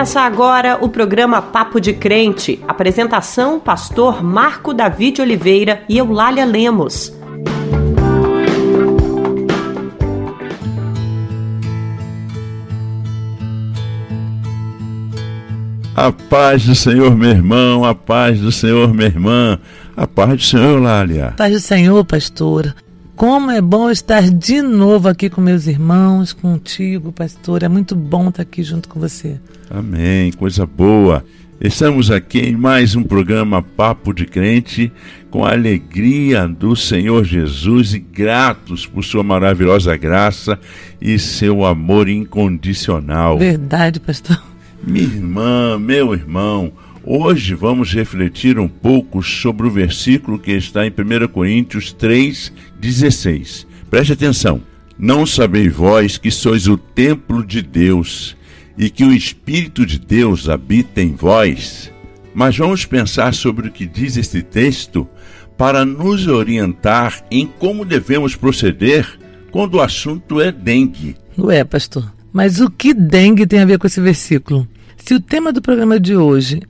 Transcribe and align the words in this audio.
Começa 0.00 0.22
agora 0.22 0.78
o 0.80 0.88
programa 0.88 1.42
Papo 1.42 1.78
de 1.78 1.92
Crente. 1.92 2.58
Apresentação: 2.66 3.60
Pastor 3.60 4.24
Marco 4.24 4.72
David 4.72 5.20
Oliveira 5.20 5.82
e 5.90 5.98
Eulália 5.98 6.46
Lemos. 6.46 7.12
A 15.94 16.10
paz 16.10 16.64
do 16.64 16.74
Senhor, 16.74 17.14
meu 17.14 17.28
irmão, 17.28 17.84
a 17.84 17.94
paz 17.94 18.40
do 18.40 18.50
Senhor, 18.50 18.94
minha 18.94 19.06
irmã, 19.06 19.58
a 19.94 20.06
paz 20.06 20.30
do 20.30 20.42
Senhor, 20.42 20.76
Eulália. 20.76 21.34
Paz 21.36 21.52
do 21.52 21.60
Senhor, 21.60 22.02
pastora. 22.06 22.74
Como 23.20 23.50
é 23.50 23.60
bom 23.60 23.90
estar 23.90 24.30
de 24.30 24.62
novo 24.62 25.06
aqui 25.06 25.28
com 25.28 25.42
meus 25.42 25.66
irmãos, 25.66 26.32
contigo, 26.32 27.12
pastor. 27.12 27.62
É 27.62 27.68
muito 27.68 27.94
bom 27.94 28.30
estar 28.30 28.40
aqui 28.40 28.62
junto 28.62 28.88
com 28.88 28.98
você. 28.98 29.38
Amém, 29.68 30.32
coisa 30.32 30.64
boa. 30.64 31.22
Estamos 31.60 32.10
aqui 32.10 32.38
em 32.38 32.56
mais 32.56 32.96
um 32.96 33.02
programa 33.02 33.60
Papo 33.60 34.14
de 34.14 34.24
Crente, 34.24 34.90
com 35.30 35.44
a 35.44 35.52
alegria 35.52 36.48
do 36.48 36.74
Senhor 36.74 37.22
Jesus 37.22 37.92
e 37.92 37.98
gratos 37.98 38.86
por 38.86 39.04
sua 39.04 39.22
maravilhosa 39.22 39.94
graça 39.98 40.58
e 40.98 41.18
seu 41.18 41.66
amor 41.66 42.08
incondicional. 42.08 43.36
Verdade, 43.38 44.00
pastor. 44.00 44.42
Minha 44.82 45.04
irmã, 45.04 45.78
meu 45.78 46.14
irmão, 46.14 46.72
Hoje 47.12 47.56
vamos 47.56 47.92
refletir 47.92 48.56
um 48.56 48.68
pouco 48.68 49.20
sobre 49.20 49.66
o 49.66 49.70
versículo 49.70 50.38
que 50.38 50.52
está 50.52 50.86
em 50.86 50.90
1 50.90 51.26
Coríntios 51.26 51.92
3,16. 51.92 53.66
Preste 53.90 54.12
atenção. 54.12 54.62
Não 54.96 55.26
sabeis 55.26 55.74
vós 55.74 56.16
que 56.16 56.30
sois 56.30 56.68
o 56.68 56.76
templo 56.76 57.44
de 57.44 57.62
Deus 57.62 58.36
e 58.78 58.88
que 58.88 59.02
o 59.02 59.12
Espírito 59.12 59.84
de 59.84 59.98
Deus 59.98 60.48
habita 60.48 61.02
em 61.02 61.12
vós? 61.12 61.92
Mas 62.32 62.56
vamos 62.56 62.84
pensar 62.84 63.34
sobre 63.34 63.66
o 63.66 63.72
que 63.72 63.86
diz 63.86 64.16
este 64.16 64.40
texto 64.40 65.04
para 65.58 65.84
nos 65.84 66.28
orientar 66.28 67.24
em 67.28 67.44
como 67.44 67.84
devemos 67.84 68.36
proceder 68.36 69.18
quando 69.50 69.74
o 69.74 69.80
assunto 69.80 70.40
é 70.40 70.52
dengue. 70.52 71.16
Ué, 71.36 71.64
pastor, 71.64 72.14
mas 72.32 72.60
o 72.60 72.70
que 72.70 72.94
dengue 72.94 73.48
tem 73.48 73.58
a 73.58 73.64
ver 73.64 73.80
com 73.80 73.88
esse 73.88 74.00
versículo? 74.00 74.68
Se 74.96 75.12
o 75.12 75.20
tema 75.20 75.52
do 75.52 75.60
programa 75.60 75.98
de 75.98 76.14
hoje 76.14 76.60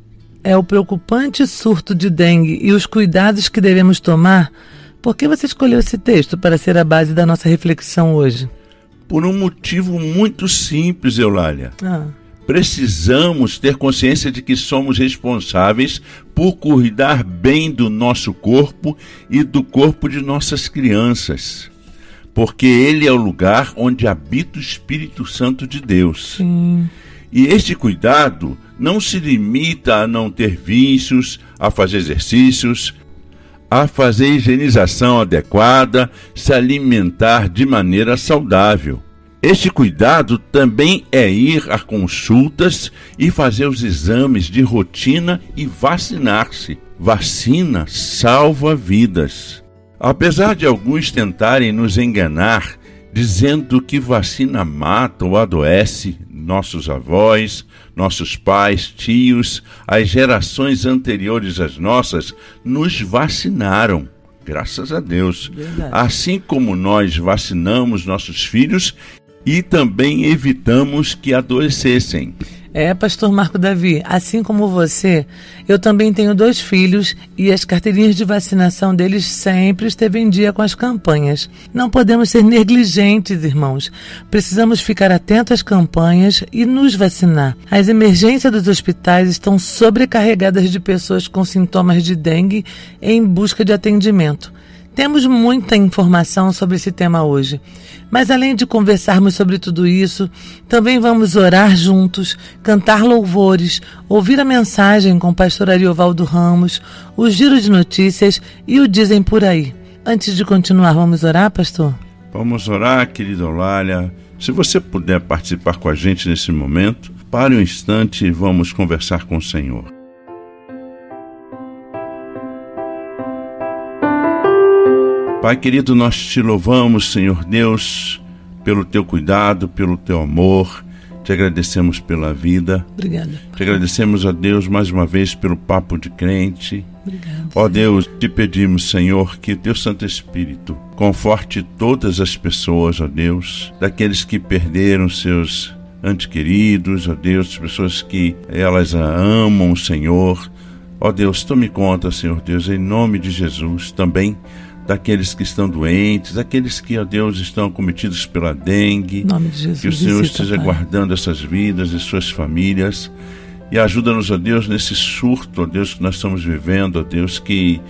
é 0.42 0.56
o 0.56 0.64
preocupante 0.64 1.46
surto 1.46 1.94
de 1.94 2.08
dengue 2.08 2.58
e 2.62 2.72
os 2.72 2.86
cuidados 2.86 3.48
que 3.48 3.60
devemos 3.60 4.00
tomar, 4.00 4.50
por 5.02 5.16
que 5.16 5.28
você 5.28 5.46
escolheu 5.46 5.78
esse 5.78 5.96
texto 5.96 6.36
para 6.36 6.58
ser 6.58 6.76
a 6.76 6.84
base 6.84 7.14
da 7.14 7.24
nossa 7.24 7.48
reflexão 7.48 8.14
hoje? 8.14 8.48
Por 9.08 9.24
um 9.24 9.36
motivo 9.36 9.98
muito 9.98 10.46
simples, 10.46 11.18
Eulália. 11.18 11.72
Ah. 11.82 12.06
Precisamos 12.46 13.58
ter 13.58 13.76
consciência 13.76 14.30
de 14.30 14.42
que 14.42 14.56
somos 14.56 14.98
responsáveis 14.98 16.00
por 16.34 16.56
cuidar 16.56 17.22
bem 17.22 17.70
do 17.70 17.88
nosso 17.88 18.32
corpo 18.34 18.96
e 19.28 19.42
do 19.42 19.62
corpo 19.62 20.08
de 20.08 20.20
nossas 20.20 20.68
crianças. 20.68 21.70
Porque 22.34 22.66
ele 22.66 23.06
é 23.06 23.12
o 23.12 23.16
lugar 23.16 23.72
onde 23.76 24.06
habita 24.06 24.58
o 24.58 24.62
Espírito 24.62 25.24
Santo 25.26 25.66
de 25.66 25.80
Deus. 25.80 26.36
Sim. 26.36 26.88
E 27.32 27.46
este 27.46 27.74
cuidado 27.74 28.58
não 28.80 28.98
se 28.98 29.18
limita 29.18 29.96
a 29.96 30.06
não 30.08 30.30
ter 30.30 30.56
vícios, 30.56 31.38
a 31.58 31.70
fazer 31.70 31.98
exercícios, 31.98 32.94
a 33.70 33.86
fazer 33.86 34.28
higienização 34.28 35.20
adequada, 35.20 36.10
se 36.34 36.52
alimentar 36.52 37.48
de 37.48 37.66
maneira 37.66 38.16
saudável. 38.16 39.00
Este 39.42 39.70
cuidado 39.70 40.38
também 40.38 41.04
é 41.12 41.30
ir 41.30 41.70
a 41.70 41.78
consultas 41.78 42.90
e 43.18 43.30
fazer 43.30 43.66
os 43.66 43.82
exames 43.82 44.46
de 44.46 44.60
rotina 44.62 45.40
e 45.56 45.66
vacinar-se. 45.66 46.78
Vacina 46.98 47.86
salva 47.86 48.74
vidas. 48.74 49.62
Apesar 49.98 50.54
de 50.54 50.66
alguns 50.66 51.10
tentarem 51.10 51.72
nos 51.72 51.96
enganar, 51.96 52.74
dizendo 53.12 53.80
que 53.80 53.98
vacina 53.98 54.64
mata 54.64 55.24
ou 55.24 55.36
adoece, 55.36 56.16
nossos 56.30 56.88
avós, 56.88 57.64
nossos 57.94 58.36
pais, 58.36 58.86
tios, 58.86 59.62
as 59.86 60.08
gerações 60.08 60.86
anteriores 60.86 61.60
às 61.60 61.76
nossas, 61.76 62.34
nos 62.64 63.00
vacinaram. 63.00 64.08
Graças 64.44 64.92
a 64.92 65.00
Deus. 65.00 65.50
Verdade. 65.54 65.90
Assim 65.92 66.40
como 66.40 66.74
nós 66.74 67.16
vacinamos 67.16 68.06
nossos 68.06 68.44
filhos 68.44 68.94
e 69.44 69.62
também 69.62 70.24
evitamos 70.24 71.14
que 71.14 71.34
adoecessem. 71.34 72.34
É, 72.72 72.94
pastor 72.94 73.32
Marco 73.32 73.58
Davi, 73.58 74.00
assim 74.04 74.44
como 74.44 74.68
você, 74.68 75.26
eu 75.66 75.76
também 75.76 76.12
tenho 76.12 76.36
dois 76.36 76.60
filhos 76.60 77.16
e 77.36 77.50
as 77.50 77.64
carteirinhas 77.64 78.14
de 78.14 78.24
vacinação 78.24 78.94
deles 78.94 79.24
sempre 79.24 79.88
esteve 79.88 80.20
em 80.20 80.30
dia 80.30 80.52
com 80.52 80.62
as 80.62 80.74
campanhas. 80.74 81.50
Não 81.74 81.90
podemos 81.90 82.30
ser 82.30 82.44
negligentes, 82.44 83.42
irmãos. 83.42 83.90
Precisamos 84.30 84.80
ficar 84.80 85.10
atentos 85.10 85.54
às 85.54 85.62
campanhas 85.62 86.44
e 86.52 86.64
nos 86.64 86.94
vacinar. 86.94 87.56
As 87.68 87.88
emergências 87.88 88.52
dos 88.52 88.68
hospitais 88.68 89.28
estão 89.28 89.58
sobrecarregadas 89.58 90.70
de 90.70 90.78
pessoas 90.78 91.26
com 91.26 91.44
sintomas 91.44 92.04
de 92.04 92.14
dengue 92.14 92.64
em 93.02 93.24
busca 93.24 93.64
de 93.64 93.72
atendimento. 93.72 94.52
Temos 94.94 95.24
muita 95.24 95.76
informação 95.76 96.52
sobre 96.52 96.76
esse 96.76 96.90
tema 96.90 97.22
hoje. 97.22 97.60
Mas 98.10 98.30
além 98.30 98.56
de 98.56 98.66
conversarmos 98.66 99.34
sobre 99.34 99.58
tudo 99.58 99.86
isso, 99.86 100.28
também 100.68 100.98
vamos 100.98 101.36
orar 101.36 101.76
juntos, 101.76 102.36
cantar 102.62 103.02
louvores, 103.04 103.80
ouvir 104.08 104.40
a 104.40 104.44
mensagem 104.44 105.18
com 105.18 105.28
o 105.28 105.34
pastor 105.34 105.70
Ariovaldo 105.70 106.24
Ramos, 106.24 106.82
o 107.16 107.30
giro 107.30 107.60
de 107.60 107.70
notícias 107.70 108.42
e 108.66 108.80
o 108.80 108.88
Dizem 108.88 109.22
Por 109.22 109.44
Aí. 109.44 109.72
Antes 110.04 110.36
de 110.36 110.44
continuar, 110.44 110.92
vamos 110.92 111.22
orar, 111.22 111.50
pastor? 111.50 111.94
Vamos 112.32 112.68
orar, 112.68 113.12
querida 113.12 113.46
Olália. 113.46 114.12
Se 114.38 114.50
você 114.50 114.80
puder 114.80 115.20
participar 115.20 115.76
com 115.76 115.88
a 115.88 115.94
gente 115.94 116.28
nesse 116.28 116.50
momento, 116.50 117.12
pare 117.30 117.54
um 117.54 117.60
instante 117.60 118.26
e 118.26 118.30
vamos 118.30 118.72
conversar 118.72 119.24
com 119.24 119.36
o 119.36 119.42
Senhor. 119.42 119.99
Pai 125.42 125.56
querido, 125.56 125.94
nós 125.94 126.14
te 126.18 126.42
louvamos, 126.42 127.12
Senhor 127.12 127.46
Deus, 127.46 128.20
pelo 128.62 128.84
teu 128.84 129.02
cuidado, 129.02 129.66
pelo 129.66 129.96
teu 129.96 130.20
amor. 130.20 130.84
Te 131.24 131.32
agradecemos 131.32 131.98
pela 131.98 132.34
vida. 132.34 132.84
Obrigada. 132.92 133.40
Te 133.56 133.62
agradecemos 133.62 134.26
a 134.26 134.32
Deus 134.32 134.68
mais 134.68 134.90
uma 134.90 135.06
vez 135.06 135.34
pelo 135.34 135.56
papo 135.56 135.96
de 135.96 136.10
crente. 136.10 136.84
Obrigada. 137.06 137.48
Ó 137.54 137.68
Deus, 137.68 138.06
te 138.18 138.28
pedimos, 138.28 138.90
Senhor, 138.90 139.38
que 139.38 139.54
o 139.54 139.56
teu 139.56 139.74
Santo 139.74 140.04
Espírito 140.04 140.76
conforte 140.94 141.62
todas 141.62 142.20
as 142.20 142.36
pessoas, 142.36 143.00
ó 143.00 143.06
Deus, 143.06 143.72
daqueles 143.80 144.22
que 144.24 144.38
perderam 144.38 145.08
seus 145.08 145.74
antes 146.02 146.26
queridos, 146.26 147.08
ó 147.08 147.14
Deus, 147.14 147.56
pessoas 147.56 148.02
que 148.02 148.36
elas 148.46 148.94
amam 148.94 149.72
o 149.72 149.76
Senhor. 149.76 150.50
Ó 151.00 151.10
Deus, 151.10 151.44
tome 151.44 151.66
conta, 151.70 152.10
Senhor 152.10 152.42
Deus, 152.42 152.68
em 152.68 152.76
nome 152.76 153.18
de 153.18 153.30
Jesus 153.30 153.90
também 153.90 154.36
daqueles 154.90 155.34
que 155.34 155.44
estão 155.44 155.68
doentes, 155.68 156.34
daqueles 156.34 156.80
que, 156.80 156.98
ó 156.98 157.04
Deus, 157.04 157.38
estão 157.38 157.70
cometidos 157.70 158.26
pela 158.26 158.52
dengue. 158.52 159.22
Nome 159.22 159.48
de 159.48 159.58
Jesus, 159.58 159.80
que 159.82 159.86
o 159.86 159.92
Senhor 159.92 160.24
esteja 160.24 160.56
pai. 160.56 160.64
guardando 160.64 161.14
essas 161.14 161.40
vidas 161.40 161.92
e 161.92 162.00
suas 162.00 162.28
famílias. 162.28 163.08
E 163.70 163.78
ajuda-nos, 163.78 164.32
ó 164.32 164.36
Deus, 164.36 164.66
nesse 164.66 164.96
surto, 164.96 165.62
ó 165.62 165.66
Deus, 165.66 165.94
que 165.94 166.02
nós 166.02 166.16
estamos 166.16 166.42
vivendo, 166.44 166.96
ó 166.96 167.02
Deus, 167.04 167.38
que 167.38 167.80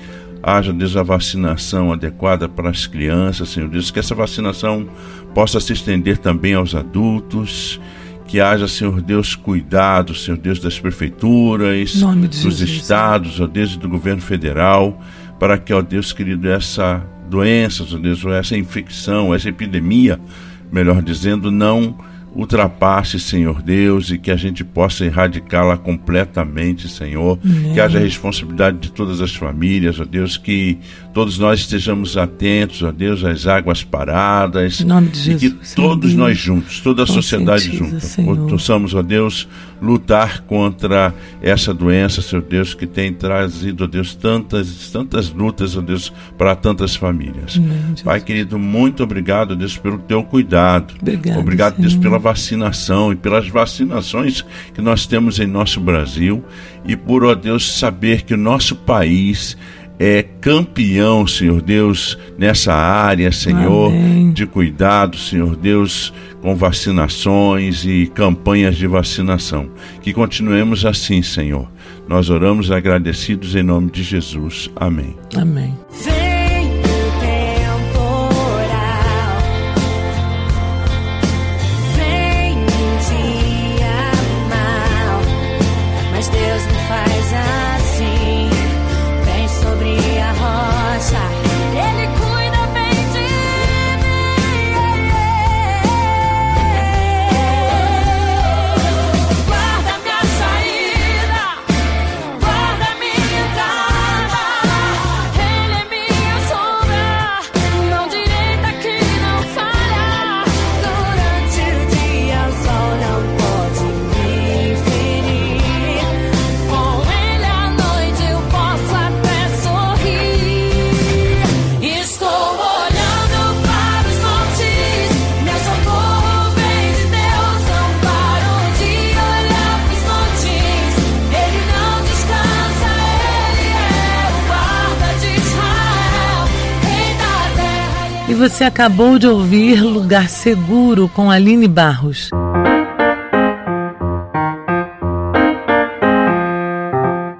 haja, 0.42 0.74
Deus, 0.74 0.94
a 0.94 1.02
vacinação 1.02 1.90
adequada 1.90 2.46
para 2.46 2.68
as 2.68 2.86
crianças, 2.86 3.48
Senhor 3.48 3.70
Deus, 3.70 3.90
que 3.90 3.98
essa 3.98 4.14
vacinação 4.14 4.86
possa 5.34 5.58
se 5.58 5.72
estender 5.72 6.18
também 6.18 6.52
aos 6.52 6.74
adultos, 6.74 7.80
que 8.26 8.42
haja, 8.42 8.68
Senhor 8.68 9.00
Deus, 9.00 9.34
cuidado, 9.34 10.14
Senhor 10.14 10.36
Deus, 10.36 10.60
das 10.60 10.78
prefeituras, 10.78 11.94
dos 11.94 12.58
Jesus. 12.58 12.60
estados, 12.60 13.40
ó 13.40 13.46
Deus, 13.46 13.74
do 13.74 13.88
governo 13.88 14.20
federal, 14.20 15.00
para 15.40 15.56
que, 15.56 15.72
ó 15.72 15.80
Deus 15.80 16.12
querido, 16.12 16.48
essa 16.50 17.02
doença, 17.30 17.82
ó 17.82 17.96
Deus, 17.96 18.22
essa 18.26 18.56
infecção, 18.58 19.34
essa 19.34 19.48
epidemia, 19.48 20.20
melhor 20.70 21.02
dizendo, 21.02 21.50
não 21.50 21.96
ultrapasse, 22.34 23.18
Senhor 23.18 23.60
Deus, 23.60 24.10
e 24.10 24.18
que 24.18 24.30
a 24.30 24.36
gente 24.36 24.62
possa 24.62 25.04
erradicá-la 25.04 25.76
completamente, 25.76 26.88
Senhor. 26.88 27.38
Amém. 27.44 27.72
Que 27.72 27.80
haja 27.80 27.98
responsabilidade 27.98 28.78
de 28.78 28.92
todas 28.92 29.20
as 29.20 29.34
famílias, 29.34 29.98
ó 29.98 30.04
Deus, 30.04 30.36
que 30.36 30.78
todos 31.12 31.38
nós 31.38 31.60
estejamos 31.60 32.16
atentos, 32.16 32.82
ó 32.82 32.92
Deus, 32.92 33.24
às 33.24 33.46
águas 33.46 33.82
paradas. 33.82 34.80
Em 34.80 34.84
nome 34.84 35.08
de 35.08 35.18
Jesus, 35.20 35.42
e 35.42 35.50
que 35.50 35.74
todos 35.74 36.14
nós 36.14 36.38
juntos, 36.38 36.80
toda 36.80 37.02
a 37.02 37.06
sociedade 37.06 37.76
junta, 37.76 37.98
possamos, 38.48 38.94
ó 38.94 39.02
Deus, 39.02 39.48
lutar 39.80 40.42
contra 40.42 41.14
essa 41.42 41.72
doença, 41.72 42.20
Senhor 42.20 42.42
Deus, 42.42 42.74
que 42.74 42.86
tem 42.86 43.12
trazido, 43.12 43.84
ó 43.84 43.86
Deus, 43.86 44.14
tantas, 44.14 44.90
tantas 44.90 45.30
lutas, 45.30 45.76
ó 45.76 45.80
Deus, 45.80 46.12
para 46.36 46.54
tantas 46.54 46.94
famílias. 46.94 47.56
Amém, 47.56 47.94
Pai 48.04 48.20
querido, 48.20 48.58
muito 48.58 49.02
obrigado, 49.02 49.56
Deus, 49.56 49.76
pelo 49.76 49.98
teu 49.98 50.22
cuidado. 50.22 50.94
Obrigado, 51.00 51.38
obrigado 51.38 51.80
Deus, 51.80 51.96
pela 51.96 52.18
vacinação 52.18 53.12
e 53.12 53.16
pelas 53.16 53.48
vacinações 53.48 54.44
que 54.74 54.80
nós 54.80 55.06
temos 55.06 55.38
em 55.40 55.46
nosso 55.46 55.80
Brasil 55.80 56.44
e 56.84 56.96
por, 56.96 57.24
ó 57.24 57.34
Deus, 57.34 57.78
saber 57.78 58.22
que 58.22 58.34
o 58.34 58.38
nosso 58.38 58.74
país 58.76 59.56
é 60.02 60.22
campeão, 60.22 61.26
Senhor 61.26 61.60
Deus, 61.60 62.16
nessa 62.38 62.72
área, 62.72 63.30
Senhor, 63.30 63.92
Amém. 63.92 64.32
de 64.32 64.46
cuidado, 64.46 65.18
Senhor 65.18 65.54
Deus, 65.54 66.10
com 66.40 66.56
vacinações 66.56 67.84
e 67.84 68.06
campanhas 68.06 68.78
de 68.78 68.86
vacinação. 68.86 69.68
Que 70.00 70.14
continuemos 70.14 70.86
assim, 70.86 71.20
Senhor. 71.20 71.70
Nós 72.08 72.30
oramos 72.30 72.70
agradecidos 72.70 73.54
em 73.54 73.62
nome 73.62 73.90
de 73.90 74.02
Jesus. 74.02 74.70
Amém. 74.74 75.14
Amém. 75.36 75.76
Você 138.40 138.64
acabou 138.64 139.18
de 139.18 139.26
ouvir 139.26 139.82
Lugar 139.82 140.30
Seguro 140.30 141.10
com 141.10 141.30
Aline 141.30 141.68
Barros. 141.68 142.30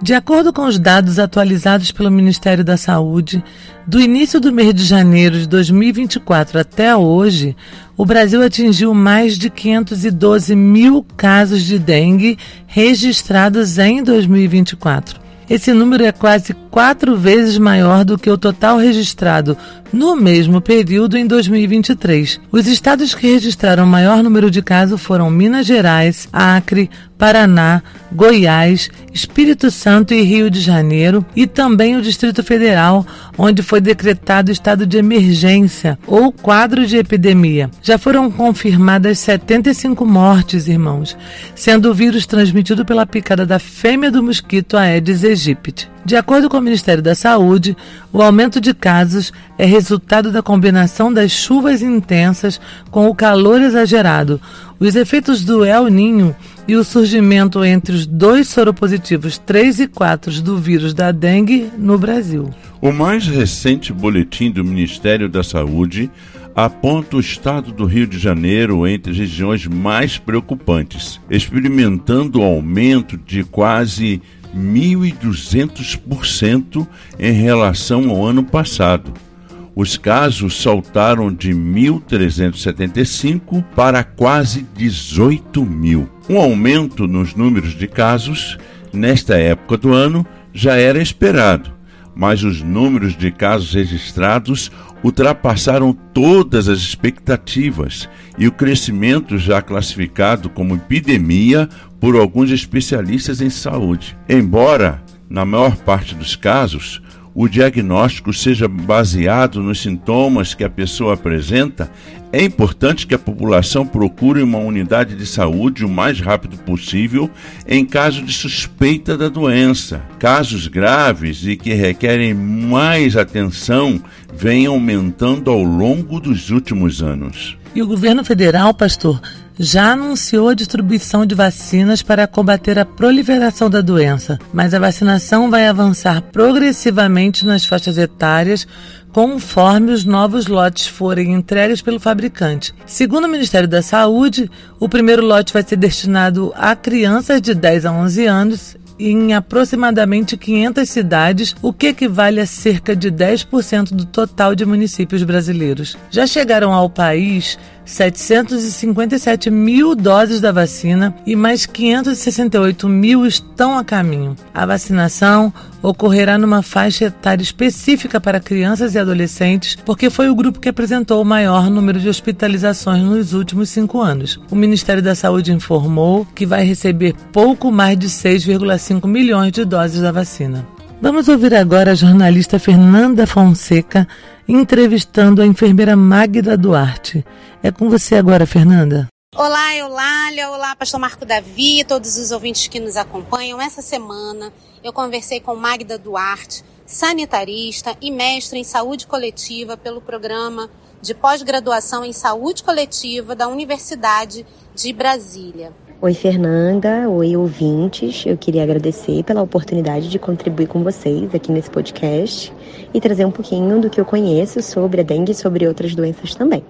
De 0.03 0.13
acordo 0.13 0.53
com 0.53 0.67
os 0.67 0.79
dados 0.79 1.19
atualizados 1.19 1.91
pelo 1.91 2.11
Ministério 2.11 2.63
da 2.63 2.77
Saúde, 2.77 3.43
do 3.87 3.99
início 3.99 4.39
do 4.39 4.53
mês 4.53 4.75
de 4.75 4.85
janeiro 4.85 5.39
de 5.39 5.49
2024 5.49 6.61
até 6.61 6.95
hoje, 6.95 7.57
o 7.97 8.05
Brasil 8.05 8.43
atingiu 8.43 8.93
mais 8.93 9.39
de 9.39 9.49
512 9.49 10.55
mil 10.55 11.03
casos 11.17 11.63
de 11.63 11.79
dengue 11.79 12.37
registrados 12.67 13.79
em 13.79 14.03
2024. 14.03 15.19
Esse 15.49 15.73
número 15.73 16.05
é 16.05 16.13
quase 16.13 16.53
quatro 16.71 17.17
vezes 17.17 17.59
maior 17.59 18.05
do 18.05 18.19
que 18.19 18.31
o 18.31 18.39
total 18.39 18.79
registrado 18.79 19.57
no 19.93 20.15
mesmo 20.15 20.61
período 20.61 21.19
em 21.19 21.27
2023. 21.27 22.41
Os 22.51 22.67
estados 22.67 23.15
que 23.15 23.27
registraram 23.27 23.87
maior 23.87 24.23
número 24.23 24.51
de 24.51 24.63
casos 24.63 25.01
foram 25.01 25.31
Minas 25.31 25.67
Gerais, 25.67 26.29
Acre, 26.33 26.89
Paraná, 27.19 27.83
Goiás, 28.13 28.89
Espírito 29.13 29.71
Santo 29.71 30.15
e 30.15 30.23
Rio 30.23 30.51
de 30.51 30.61
Janeiro, 30.61 31.25
e 31.37 31.47
também 31.47 31.97
o 31.97 32.03
Distrito 32.03 32.43
Federal, 32.43 33.07
onde 33.37 33.63
foi 33.63 33.81
decretado 33.81 34.51
estado 34.51 34.87
de 34.87 34.97
emergência 34.97 35.99
ou 36.07 36.33
quadro 36.33 36.87
de 36.87 36.97
epidemia. 36.97 37.71
Já 37.83 37.99
foram 37.99 38.31
confirmadas 38.31 39.19
75 39.19 40.07
mortes, 40.07 40.67
irmãos, 40.67 41.17
sendo 41.55 41.91
o 41.91 41.95
vírus 41.95 42.27
transmitido 42.27 42.87
pela 42.87 43.05
picada 43.05 43.45
da 43.45 43.59
fêmea 43.59 44.11
do 44.11 44.23
mosquito 44.23 44.77
Aedes 44.77 45.25
aegypti. 45.25 45.91
De 46.05 46.17
acordo 46.17 46.49
com 46.49 46.57
o 46.57 46.63
Ministério 46.63 47.03
da 47.03 47.15
Saúde, 47.15 47.77
o 48.13 48.23
aumento 48.23 48.61
de 48.61 48.73
casos 48.73 49.33
é 49.59 49.67
resultado 49.67 50.33
da 50.33 50.43
combinação 50.43 51.13
das 51.13 51.31
chuvas 51.31 51.83
intensas 51.83 52.61
com 52.91 53.09
o 53.09 53.15
calor 53.15 53.61
exagerado, 53.61 54.41
os 54.79 54.97
efeitos 54.97 55.45
do 55.45 55.65
El 55.65 55.89
Ninho 55.89 56.35
e 56.67 56.75
o 56.75 56.83
surgimento 56.83 57.63
entre 57.63 57.95
os 57.95 58.07
dois 58.07 58.49
soropositivos 58.49 59.37
3 59.39 59.81
e 59.81 59.87
4 59.89 60.41
do 60.41 60.57
vírus 60.57 60.95
da 60.95 61.13
dengue 61.13 61.71
no 61.77 61.99
Brasil. 61.99 62.49
O 62.81 62.91
mais 62.91 63.27
recente 63.27 63.93
boletim 63.93 64.51
do 64.51 64.65
Ministério 64.65 65.29
da 65.29 65.43
Saúde 65.43 66.11
aponta 66.55 67.17
o 67.17 67.21
estado 67.21 67.73
do 67.73 67.85
Rio 67.85 68.07
de 68.07 68.19
Janeiro 68.19 68.87
entre 68.87 69.13
as 69.13 69.19
regiões 69.19 69.67
mais 69.67 70.19
preocupantes, 70.19 71.21
experimentando 71.31 72.43
aumento 72.43 73.17
de 73.19 73.45
quase 73.45 74.23
1.200% 74.57 76.87
em 77.19 77.33
relação 77.33 78.09
ao 78.11 78.25
ano 78.27 78.45
passado. 78.45 79.13
Os 79.75 79.97
casos 79.97 80.61
saltaram 80.61 81.33
de 81.33 81.53
1.375 81.53 83.65
para 83.75 84.05
quase 84.05 84.67
18 84.77 85.65
mil. 85.65 86.07
Um 86.29 86.39
aumento 86.39 87.07
nos 87.07 87.35
números 87.35 87.75
de 87.75 87.87
casos 87.87 88.59
nesta 88.93 89.39
época 89.39 89.77
do 89.77 89.93
ano 89.93 90.27
já 90.53 90.75
era 90.75 91.01
esperado, 91.01 91.71
mas 92.15 92.43
os 92.43 92.61
números 92.61 93.17
de 93.17 93.31
casos 93.31 93.73
registrados 93.73 94.71
ultrapassaram 95.03 95.93
todas 95.93 96.69
as 96.69 96.79
expectativas 96.79 98.09
e 98.39 98.47
o 98.47 98.53
crescimento 98.53 99.39
já 99.39 99.63
classificado 99.63 100.49
como 100.49 100.75
epidemia 100.75 101.69
por 101.99 102.17
alguns 102.17 102.51
especialistas 102.51 103.41
em 103.41 103.51
saúde. 103.51 104.17
Embora, 104.29 105.03
na 105.29 105.45
maior 105.45 105.77
parte 105.77 106.15
dos 106.15 106.35
casos, 106.35 107.03
o 107.35 107.49
diagnóstico 107.49 108.33
seja 108.33 108.67
baseado 108.67 109.63
nos 109.63 109.81
sintomas 109.81 110.55
que 110.55 110.65
a 110.65 110.71
pessoa 110.71 111.15
apresenta, 111.15 111.91
é 112.33 112.45
importante 112.45 113.07
que 113.07 113.15
a 113.15 113.19
população 113.19 113.87
procure 113.87 114.43
uma 114.43 114.59
unidade 114.59 115.17
de 115.17 115.27
saúde 115.27 115.85
o 115.85 115.89
mais 115.89 116.21
rápido 116.21 116.57
possível 116.59 117.31
em 117.67 117.85
caso 117.85 118.23
de 118.23 118.33
suspeita 118.33 119.17
da 119.17 119.29
doença. 119.29 120.01
Casos 120.19 120.69
graves 120.69 121.45
e 121.45 121.57
que 121.57 121.73
requerem 121.73 122.35
mais 122.35 123.17
atenção 123.17 124.01
vêm 124.33 124.67
aumentando 124.67 125.51
ao 125.51 125.63
longo 125.63 126.21
dos 126.21 126.51
últimos 126.51 127.03
anos. 127.03 127.57
E 127.75 127.83
o 127.83 127.87
governo 127.87 128.25
federal, 128.25 128.75
pastor, 128.75 129.21
já 129.63 129.93
anunciou 129.93 130.49
a 130.49 130.55
distribuição 130.55 131.27
de 131.27 131.35
vacinas 131.35 132.01
para 132.01 132.27
combater 132.27 132.79
a 132.79 132.85
proliferação 132.87 133.69
da 133.69 133.83
doença, 133.83 134.39
mas 134.55 134.73
a 134.73 134.79
vacinação 134.79 135.51
vai 135.51 135.67
avançar 135.67 136.23
progressivamente 136.33 137.45
nas 137.45 137.67
faixas 137.67 137.99
etárias 137.99 138.67
conforme 139.13 139.93
os 139.93 140.03
novos 140.03 140.47
lotes 140.47 140.87
forem 140.87 141.35
entregues 141.35 141.83
pelo 141.83 142.01
fabricante. 142.01 142.73
Segundo 142.87 143.25
o 143.27 143.29
Ministério 143.29 143.69
da 143.69 143.83
Saúde, 143.83 144.51
o 144.79 144.89
primeiro 144.89 145.23
lote 145.23 145.53
vai 145.53 145.63
ser 145.63 145.77
destinado 145.77 146.55
a 146.57 146.75
crianças 146.75 147.43
de 147.43 147.53
10 147.53 147.85
a 147.85 147.93
11 147.93 148.27
anos 148.27 148.77
em 149.01 149.33
aproximadamente 149.33 150.37
500 150.37 150.89
cidades, 150.89 151.57
o 151.63 151.73
que 151.73 151.89
equivale 151.89 152.39
a 152.39 152.47
cerca 152.47 152.95
de 152.95 153.11
10% 153.11 153.95
do 153.95 154.05
total 154.05 154.55
de 154.55 154.67
municípios 154.67 155.23
brasileiros. 155.23 155.97
Já 156.11 156.27
chegaram 156.27 156.73
ao 156.73 156.91
país 156.91 157.59
757 157.91 159.51
mil 159.51 159.97
doses 159.97 160.41
da 160.41 160.53
vacina 160.53 161.13
e 161.27 161.35
mais 161.35 161.67
568 161.67 162.89
mil 162.89 163.27
estão 163.27 163.77
a 163.77 163.85
caminho. 163.85 164.37
A 164.55 164.65
vacinação 164.65 165.53
ocorrerá 165.83 166.39
numa 166.39 166.63
faixa 166.63 167.07
etária 167.07 167.43
específica 167.43 168.21
para 168.21 168.39
crianças 168.39 168.95
e 168.95 168.99
adolescentes, 168.99 169.77
porque 169.85 170.09
foi 170.09 170.31
o 170.31 170.35
grupo 170.37 170.61
que 170.61 170.69
apresentou 170.69 171.21
o 171.21 171.25
maior 171.25 171.69
número 171.69 171.99
de 171.99 172.09
hospitalizações 172.09 173.03
nos 173.03 173.33
últimos 173.33 173.71
cinco 173.71 174.01
anos. 174.01 174.39
O 174.51 174.55
Ministério 174.55 175.03
da 175.03 175.17
Saúde 175.17 175.53
informou 175.53 176.25
que 176.35 176.47
vai 176.47 176.63
receber 176.63 177.15
pouco 177.33 177.73
mais 177.73 177.99
de 177.99 178.09
6,5 178.09 179.07
milhões 179.09 179.51
de 179.51 179.65
doses 179.65 180.01
da 180.01 180.13
vacina. 180.13 180.65
Vamos 181.03 181.29
ouvir 181.29 181.55
agora 181.55 181.93
a 181.93 181.95
jornalista 181.95 182.59
Fernanda 182.59 183.27
Fonseca 183.27 184.07
entrevistando 184.47 185.41
a 185.41 185.47
enfermeira 185.47 185.97
Magda 185.97 186.57
Duarte. 186.57 187.25
É 187.63 187.71
com 187.71 187.91
você 187.91 188.15
agora, 188.15 188.47
Fernanda. 188.47 189.07
Olá, 189.37 189.77
Eulália. 189.77 190.51
Olá, 190.51 190.75
Pastor 190.75 190.99
Marco 190.99 191.27
Davi, 191.27 191.85
todos 191.85 192.17
os 192.17 192.33
ouvintes 192.33 192.69
que 192.69 192.81
nos 192.81 192.97
acompanham. 192.97 193.61
Essa 193.61 193.83
semana 193.83 194.51
eu 194.83 194.95
conversei 194.95 195.41
com 195.41 195.55
Magda 195.55 195.99
Duarte, 195.99 196.65
sanitarista 196.87 197.95
e 198.01 198.11
mestre 198.11 198.59
em 198.59 198.65
saúde 198.65 199.07
coletiva 199.07 199.77
pelo 199.77 200.01
programa 200.01 200.71
de 201.03 201.13
pós-graduação 201.15 202.03
em 202.03 202.15
saúde 202.15 202.63
coletiva 202.63 203.37
da 203.37 203.47
Universidade 203.47 204.47
de 204.75 204.93
Brasília. 204.95 205.71
Oi, 206.01 206.15
Fernanda. 206.15 207.11
Oi, 207.11 207.37
ouvintes. 207.37 208.25
Eu 208.25 208.39
queria 208.39 208.63
agradecer 208.63 209.23
pela 209.23 209.43
oportunidade 209.43 210.09
de 210.09 210.19
contribuir 210.19 210.67
com 210.67 210.83
vocês 210.83 211.35
aqui 211.35 211.53
nesse 211.53 211.71
podcast 211.71 212.51
e 212.95 212.99
trazer 213.03 213.27
um 213.27 213.31
pouquinho 213.31 213.79
do 213.83 213.91
que 213.91 214.01
eu 214.01 214.05
conheço 214.07 214.63
sobre 214.63 215.03
a 215.03 215.05
dengue 215.05 215.33
e 215.33 215.35
sobre 215.35 215.69
outras 215.69 215.95
doenças 215.95 216.35
também. 216.35 216.65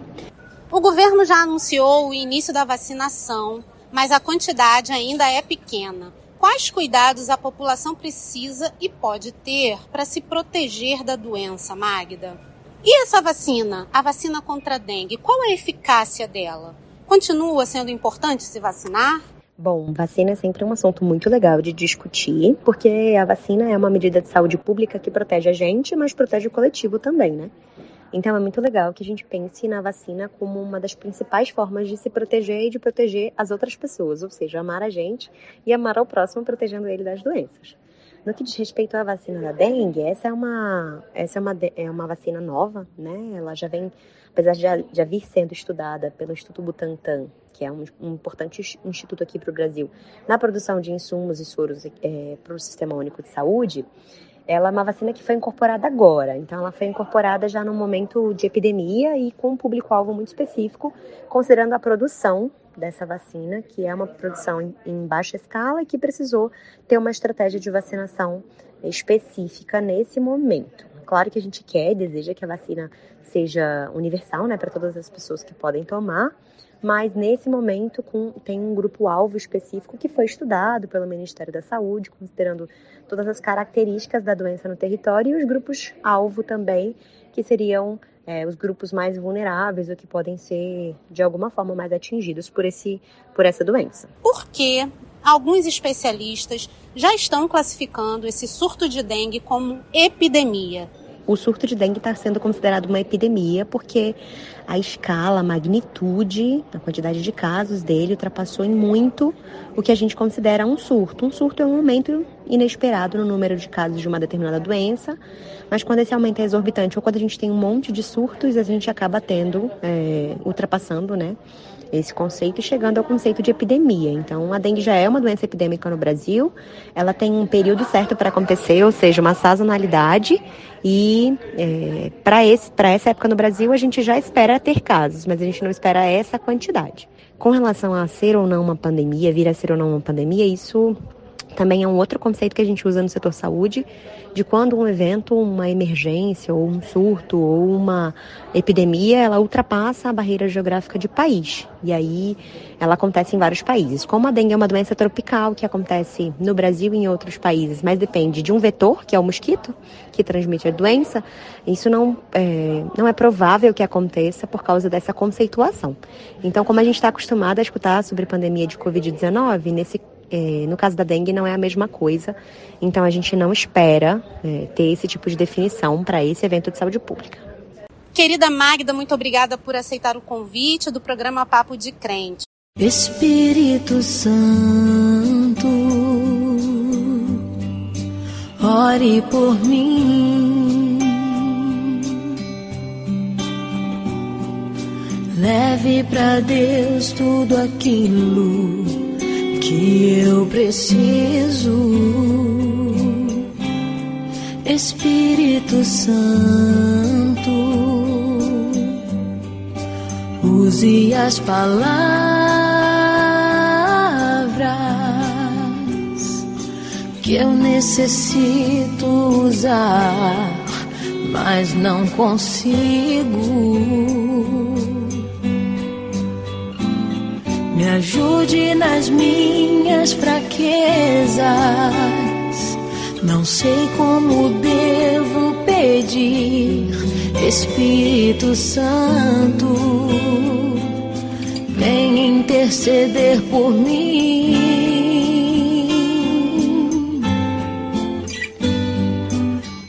O 0.73 0.81
governo 0.81 1.25
já 1.25 1.43
anunciou 1.43 2.09
o 2.09 2.15
início 2.15 2.55
da 2.55 2.65
vacinação, 2.65 3.65
mas 3.91 4.13
a 4.13 4.21
quantidade 4.21 4.93
ainda 4.93 5.29
é 5.29 5.43
pequena. 5.43 6.13
Quais 6.39 6.71
cuidados 6.71 7.29
a 7.29 7.37
população 7.37 7.93
precisa 7.93 8.73
e 8.81 8.89
pode 8.89 9.33
ter 9.33 9.77
para 9.91 10.05
se 10.05 10.21
proteger 10.21 11.03
da 11.03 11.17
doença, 11.17 11.75
Magda? 11.75 12.39
E 12.85 13.03
essa 13.03 13.21
vacina, 13.21 13.89
a 13.93 14.01
vacina 14.01 14.41
contra 14.41 14.77
a 14.77 14.79
dengue, 14.79 15.17
qual 15.17 15.43
a 15.43 15.51
eficácia 15.51 16.29
dela? 16.29 16.77
Continua 17.05 17.67
sendo 17.67 17.91
importante 17.91 18.45
se 18.45 18.61
vacinar? 18.61 19.21
Bom, 19.59 19.93
vacina 19.93 20.31
é 20.31 20.37
sempre 20.37 20.65
um 20.65 20.73
assunto 20.73 21.05
muito 21.05 21.29
legal 21.29 21.61
de 21.61 21.73
discutir, 21.73 22.57
porque 22.65 23.17
a 23.21 23.25
vacina 23.25 23.69
é 23.69 23.77
uma 23.77 23.91
medida 23.91 24.23
de 24.23 24.29
saúde 24.29 24.57
pública 24.57 25.01
que 25.01 25.11
protege 25.11 25.51
a 25.51 25.53
gente, 25.53 25.97
mas 25.97 26.15
protege 26.15 26.47
o 26.47 26.51
coletivo 26.51 27.01
também, 27.01 27.33
né? 27.33 27.51
Então 28.13 28.37
é 28.37 28.41
muito 28.41 28.61
legal 28.61 28.93
que 28.93 29.03
a 29.05 29.07
gente 29.07 29.25
pense 29.25 29.69
na 29.69 29.81
vacina 29.81 30.29
como 30.29 30.61
uma 30.61 30.81
das 30.81 30.95
principais 30.95 31.49
formas 31.51 31.89
de 31.89 31.97
se 31.97 32.11
proteger 32.11 32.63
e 32.63 32.71
de 32.71 32.79
proteger 32.79 33.33
as 33.37 33.51
outras 33.51 33.77
pessoas, 33.77 34.23
ou 34.23 34.31
seja, 34.31 34.59
amar 34.59 34.83
a 34.83 34.91
gente 34.91 35.31
e 35.65 35.73
amar 35.73 35.97
ao 35.97 36.05
próximo 36.05 36.45
protegendo 36.45 36.89
ele 36.89 37.05
das 37.05 37.23
doenças. 37.23 37.77
No 38.27 38.35
que 38.35 38.45
diz 38.45 38.55
respeito 38.57 38.97
à 38.97 39.05
vacina 39.05 39.41
da 39.41 39.53
dengue, 39.53 40.03
essa 40.03 40.29
é 40.29 40.33
uma, 40.33 41.03
essa 41.15 41.39
é 41.39 41.41
uma, 41.41 41.57
é 41.75 41.91
uma 41.91 42.07
vacina 42.07 42.41
nova, 42.41 42.87
né? 42.99 43.37
Ela 43.37 43.55
já 43.55 43.67
vem, 43.67 43.91
apesar 44.31 44.53
de 44.53 44.61
já, 44.61 44.79
já 44.93 45.05
vir 45.05 45.25
sendo 45.25 45.53
estudada 45.53 46.11
pelo 46.11 46.33
Instituto 46.33 46.61
Butantan, 46.61 47.29
que 47.53 47.65
é 47.65 47.73
um, 47.73 47.85
um 47.99 48.13
importante 48.13 48.79
instituto 48.85 49.23
aqui 49.23 49.39
para 49.39 49.51
o 49.51 49.55
Brasil, 49.55 49.91
na 50.29 50.37
produção 50.37 50.83
de 50.83 50.93
insumos 50.93 51.41
e 51.41 51.47
soros 51.47 51.87
é, 51.87 52.37
para 52.45 52.55
o 52.55 52.59
Sistema 52.59 52.95
Único 52.95 53.23
de 53.23 53.29
Saúde, 53.31 53.87
ela 54.47 54.69
é 54.69 54.73
uma 54.73 54.85
vacina 54.85 55.13
que 55.13 55.23
foi 55.23 55.35
incorporada 55.35 55.87
agora, 55.87 56.37
então 56.37 56.59
ela 56.59 56.73
foi 56.73 56.87
incorporada 56.87 57.49
já 57.49 57.65
no 57.65 57.73
momento 57.73 58.35
de 58.35 58.47
epidemia 58.47 59.17
e 59.17 59.33
com 59.33 59.51
um 59.51 59.57
público-alvo 59.57 60.13
muito 60.13 60.29
específico, 60.29 60.93
considerando 61.29 61.73
a 61.75 61.79
produção 61.79 62.51
dessa 62.77 63.05
vacina, 63.05 63.63
que 63.63 63.87
é 63.87 63.95
uma 63.95 64.07
produção 64.07 64.61
em, 64.61 64.75
em 64.87 65.07
baixa 65.07 65.37
escala 65.37 65.83
e 65.83 65.87
que 65.87 65.99
precisou 65.99 66.51
ter 66.89 66.99
uma 66.99 67.11
estratégia 67.11 67.61
de 67.61 67.71
vacinação 67.71 68.43
específica 68.83 69.81
nesse 69.81 70.19
momento. 70.19 70.90
Claro 71.11 71.29
que 71.29 71.41
a 71.41 71.43
gente 71.43 71.65
quer 71.65 71.91
e 71.91 71.95
deseja 71.97 72.33
que 72.35 72.45
a 72.45 72.47
vacina 72.47 72.89
seja 73.21 73.91
universal, 73.93 74.47
né, 74.47 74.57
para 74.57 74.71
todas 74.71 74.97
as 74.97 75.11
pessoas 75.11 75.43
que 75.43 75.53
podem 75.53 75.83
tomar, 75.83 76.31
mas 76.81 77.17
nesse 77.17 77.49
momento 77.49 78.01
com, 78.01 78.31
tem 78.45 78.61
um 78.61 78.77
grupo-alvo 78.77 79.37
específico 79.37 79.99
que 79.99 80.09
foi 80.09 80.27
estudado 80.27 80.87
pelo 80.87 81.09
Ministério 81.09 81.53
da 81.53 81.63
Saúde, 81.63 82.13
considerando 82.13 82.69
todas 83.09 83.27
as 83.27 83.41
características 83.41 84.23
da 84.23 84.35
doença 84.35 84.69
no 84.69 84.77
território 84.77 85.37
e 85.37 85.43
os 85.43 85.49
grupos-alvo 85.49 86.45
também, 86.45 86.95
que 87.33 87.43
seriam 87.43 87.99
é, 88.25 88.47
os 88.47 88.55
grupos 88.55 88.93
mais 88.93 89.19
vulneráveis 89.19 89.89
ou 89.89 89.97
que 89.97 90.07
podem 90.07 90.37
ser 90.37 90.95
de 91.11 91.25
alguma 91.25 91.51
forma 91.51 91.75
mais 91.75 91.93
atingidos 91.93 92.49
por, 92.49 92.65
esse, 92.65 93.03
por 93.35 93.45
essa 93.45 93.65
doença. 93.65 94.09
Por 94.23 94.47
que 94.47 94.89
alguns 95.25 95.67
especialistas 95.67 96.71
já 96.95 97.13
estão 97.17 97.49
classificando 97.49 98.29
esse 98.29 98.47
surto 98.47 98.89
de 98.89 99.03
dengue 99.03 99.41
como 99.41 99.81
epidemia? 99.93 100.89
O 101.33 101.37
surto 101.37 101.65
de 101.65 101.77
dengue 101.77 101.99
está 101.99 102.13
sendo 102.13 102.41
considerado 102.41 102.87
uma 102.87 102.99
epidemia 102.99 103.65
porque 103.65 104.17
a 104.67 104.77
escala, 104.79 105.41
a 105.41 105.43
magnitude, 105.45 106.65
a 106.75 106.79
quantidade 106.81 107.23
de 107.23 107.31
casos 107.31 107.85
dele 107.85 108.13
ultrapassou 108.13 108.65
em 108.65 108.75
muito 108.75 109.33
o 109.77 109.83
que 109.83 109.93
a 109.93 109.95
gente 109.95 110.17
considera 110.17 110.67
um 110.67 110.77
surto. 110.77 111.25
Um 111.25 111.31
surto 111.31 111.63
é 111.63 111.67
um 111.67 111.77
aumento 111.77 112.27
inesperado 112.49 113.17
no 113.17 113.25
número 113.25 113.57
de 113.57 113.69
casos 113.69 114.01
de 114.01 114.09
uma 114.09 114.19
determinada 114.19 114.59
doença, 114.59 115.17
mas 115.71 115.85
quando 115.85 116.01
esse 116.01 116.13
aumento 116.13 116.41
é 116.41 116.45
exorbitante 116.45 116.99
ou 116.99 117.03
quando 117.03 117.15
a 117.15 117.21
gente 117.21 117.39
tem 117.39 117.49
um 117.49 117.57
monte 117.57 117.93
de 117.93 118.03
surtos, 118.03 118.57
a 118.57 118.65
gente 118.65 118.91
acaba 118.91 119.21
tendo, 119.21 119.71
é, 119.83 120.35
ultrapassando, 120.45 121.15
né? 121.15 121.37
Esse 121.93 122.13
conceito 122.13 122.61
e 122.61 122.63
chegando 122.63 122.99
ao 122.99 123.05
conceito 123.05 123.43
de 123.43 123.51
epidemia. 123.51 124.11
Então, 124.11 124.53
a 124.53 124.59
dengue 124.59 124.81
já 124.81 124.95
é 124.95 125.09
uma 125.09 125.21
doença 125.21 125.45
epidêmica 125.45 125.91
no 125.91 125.97
Brasil, 125.97 126.53
ela 126.95 127.13
tem 127.13 127.33
um 127.33 127.47
período 127.47 127.85
certo 127.85 128.15
para 128.15 128.29
acontecer, 128.29 128.85
ou 128.85 128.93
seja, 128.93 129.21
uma 129.21 129.35
sazonalidade, 129.35 130.41
e 130.85 131.37
é, 131.59 132.11
para 132.25 132.43
essa 132.43 133.11
época 133.11 133.29
no 133.29 133.37
Brasil 133.37 133.73
a 133.73 133.77
gente 133.77 134.03
já 134.03 134.19
espera 134.19 134.59
ter 134.59 134.81
casos, 134.81 135.27
mas 135.27 135.41
a 135.41 135.45
gente 135.45 135.63
não 135.63 135.71
espera 135.71 136.05
essa 136.05 136.39
quantidade. 136.39 137.09
Com 137.39 137.51
relação 137.51 137.95
a 137.95 138.07
ser 138.07 138.37
ou 138.37 138.47
não 138.47 138.63
uma 138.63 138.77
pandemia, 138.77 139.33
vir 139.33 139.49
a 139.49 139.55
ser 139.55 139.73
ou 139.73 139.77
não 139.77 139.91
uma 139.91 140.01
pandemia, 140.01 140.45
isso 140.47 140.97
também 141.61 141.83
é 141.83 141.87
um 141.87 141.97
outro 141.97 142.19
conceito 142.19 142.57
que 142.57 142.63
a 142.63 142.65
gente 142.65 142.89
usa 142.89 143.03
no 143.03 143.09
setor 143.11 143.35
saúde, 143.35 143.85
de 144.33 144.43
quando 144.43 144.79
um 144.79 144.89
evento, 144.89 145.39
uma 145.39 145.69
emergência, 145.69 146.55
ou 146.55 146.67
um 146.67 146.81
surto, 146.81 147.39
ou 147.39 147.77
uma 147.77 148.15
epidemia, 148.55 149.19
ela 149.19 149.39
ultrapassa 149.39 150.09
a 150.09 150.13
barreira 150.13 150.49
geográfica 150.49 150.99
de 150.99 151.07
país. 151.07 151.69
E 151.83 151.93
aí 151.93 152.35
ela 152.79 152.95
acontece 152.95 153.37
em 153.37 153.39
vários 153.39 153.61
países. 153.61 154.07
Como 154.07 154.27
a 154.27 154.31
dengue 154.31 154.55
é 154.55 154.57
uma 154.57 154.67
doença 154.67 154.95
tropical 154.95 155.55
que 155.55 155.67
acontece 155.67 156.33
no 156.41 156.55
Brasil 156.55 156.95
e 156.95 156.97
em 156.97 157.09
outros 157.09 157.37
países, 157.37 157.83
mas 157.83 157.99
depende 157.99 158.41
de 158.41 158.53
um 158.55 158.59
vetor, 158.59 159.05
que 159.05 159.15
é 159.15 159.19
o 159.19 159.23
mosquito, 159.23 159.75
que 160.13 160.25
transmite 160.25 160.67
a 160.67 160.71
doença, 160.71 161.23
isso 161.67 161.91
não 161.91 162.17
é, 162.33 162.83
não 162.97 163.07
é 163.07 163.13
provável 163.13 163.75
que 163.75 163.83
aconteça 163.83 164.47
por 164.47 164.63
causa 164.63 164.89
dessa 164.89 165.13
conceituação. 165.13 165.95
Então, 166.43 166.65
como 166.65 166.81
a 166.81 166.85
gente 166.85 166.95
está 166.95 167.09
acostumado 167.09 167.59
a 167.59 167.63
escutar 167.63 168.03
sobre 168.03 168.25
pandemia 168.25 168.67
de 168.67 168.79
Covid-19, 168.79 169.73
nesse 169.73 170.01
é, 170.31 170.67
no 170.67 170.77
caso 170.77 170.97
da 170.97 171.05
dengue 171.05 171.33
não 171.33 171.47
é 171.47 171.53
a 171.53 171.59
mesma 171.59 171.89
coisa, 171.89 172.37
então 172.81 173.03
a 173.03 173.11
gente 173.11 173.35
não 173.35 173.53
espera 173.53 174.23
é, 174.45 174.67
ter 174.75 174.93
esse 174.93 175.09
tipo 175.09 175.29
de 175.29 175.37
definição 175.37 176.05
para 176.05 176.25
esse 176.25 176.47
evento 176.47 176.71
de 176.71 176.79
saúde 176.79 176.99
pública. 176.99 177.39
Querida 178.13 178.51
Magda, 178.51 178.93
muito 178.93 179.15
obrigada 179.15 179.57
por 179.57 179.75
aceitar 179.75 180.17
o 180.17 180.21
convite 180.21 180.91
do 180.91 181.01
programa 181.01 181.45
Papo 181.47 181.77
de 181.77 181.93
Crente. 181.93 182.45
Espírito 182.79 184.03
Santo, 184.03 185.67
ore 188.63 189.23
por 189.31 189.59
mim. 189.65 190.99
Leve 195.39 196.05
para 196.05 196.41
Deus 196.41 197.13
tudo 197.13 197.57
aquilo 197.57 199.10
que 199.61 200.21
eu 200.25 200.47
preciso. 200.47 201.79
Espírito 204.65 205.85
Santo, 205.85 207.51
use 210.45 211.13
as 211.13 211.39
palavras 211.41 211.81
que 217.21 217.35
eu 217.35 217.51
necessito 217.51 219.07
usar, 219.45 220.49
mas 221.33 221.75
não 221.75 222.07
consigo. 222.09 222.71
Me 227.81 227.89
ajude 227.89 228.75
nas 228.75 229.09
minhas 229.09 230.13
fraquezas. 230.13 231.41
Não 233.23 233.43
sei 233.43 233.89
como 233.97 234.51
devo 234.61 235.55
pedir, 235.65 236.91
Espírito 237.49 238.55
Santo, 238.55 239.67
vem 241.71 242.41
interceder 242.41 243.41
por 243.51 243.71
mim. 243.71 244.59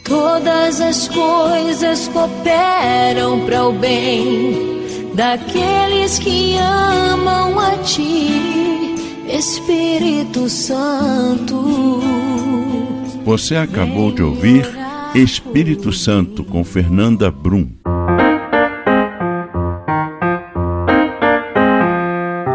Todas 0.05 0.79
as 0.79 1.09
coisas 1.09 2.07
cooperam 2.07 3.41
para 3.41 3.67
o 3.67 3.73
bem 3.73 4.80
daqueles 5.13 6.19
que 6.19 6.57
amam 6.57 7.59
a 7.59 7.77
Ti, 7.77 8.95
Espírito 9.27 10.49
Santo. 10.49 12.01
Você 13.23 13.55
acabou 13.55 14.11
de 14.11 14.23
ouvir 14.23 14.67
Espírito 15.13 15.91
Santo 15.91 16.43
com 16.43 16.63
Fernanda 16.63 17.29
Brum. 17.29 17.69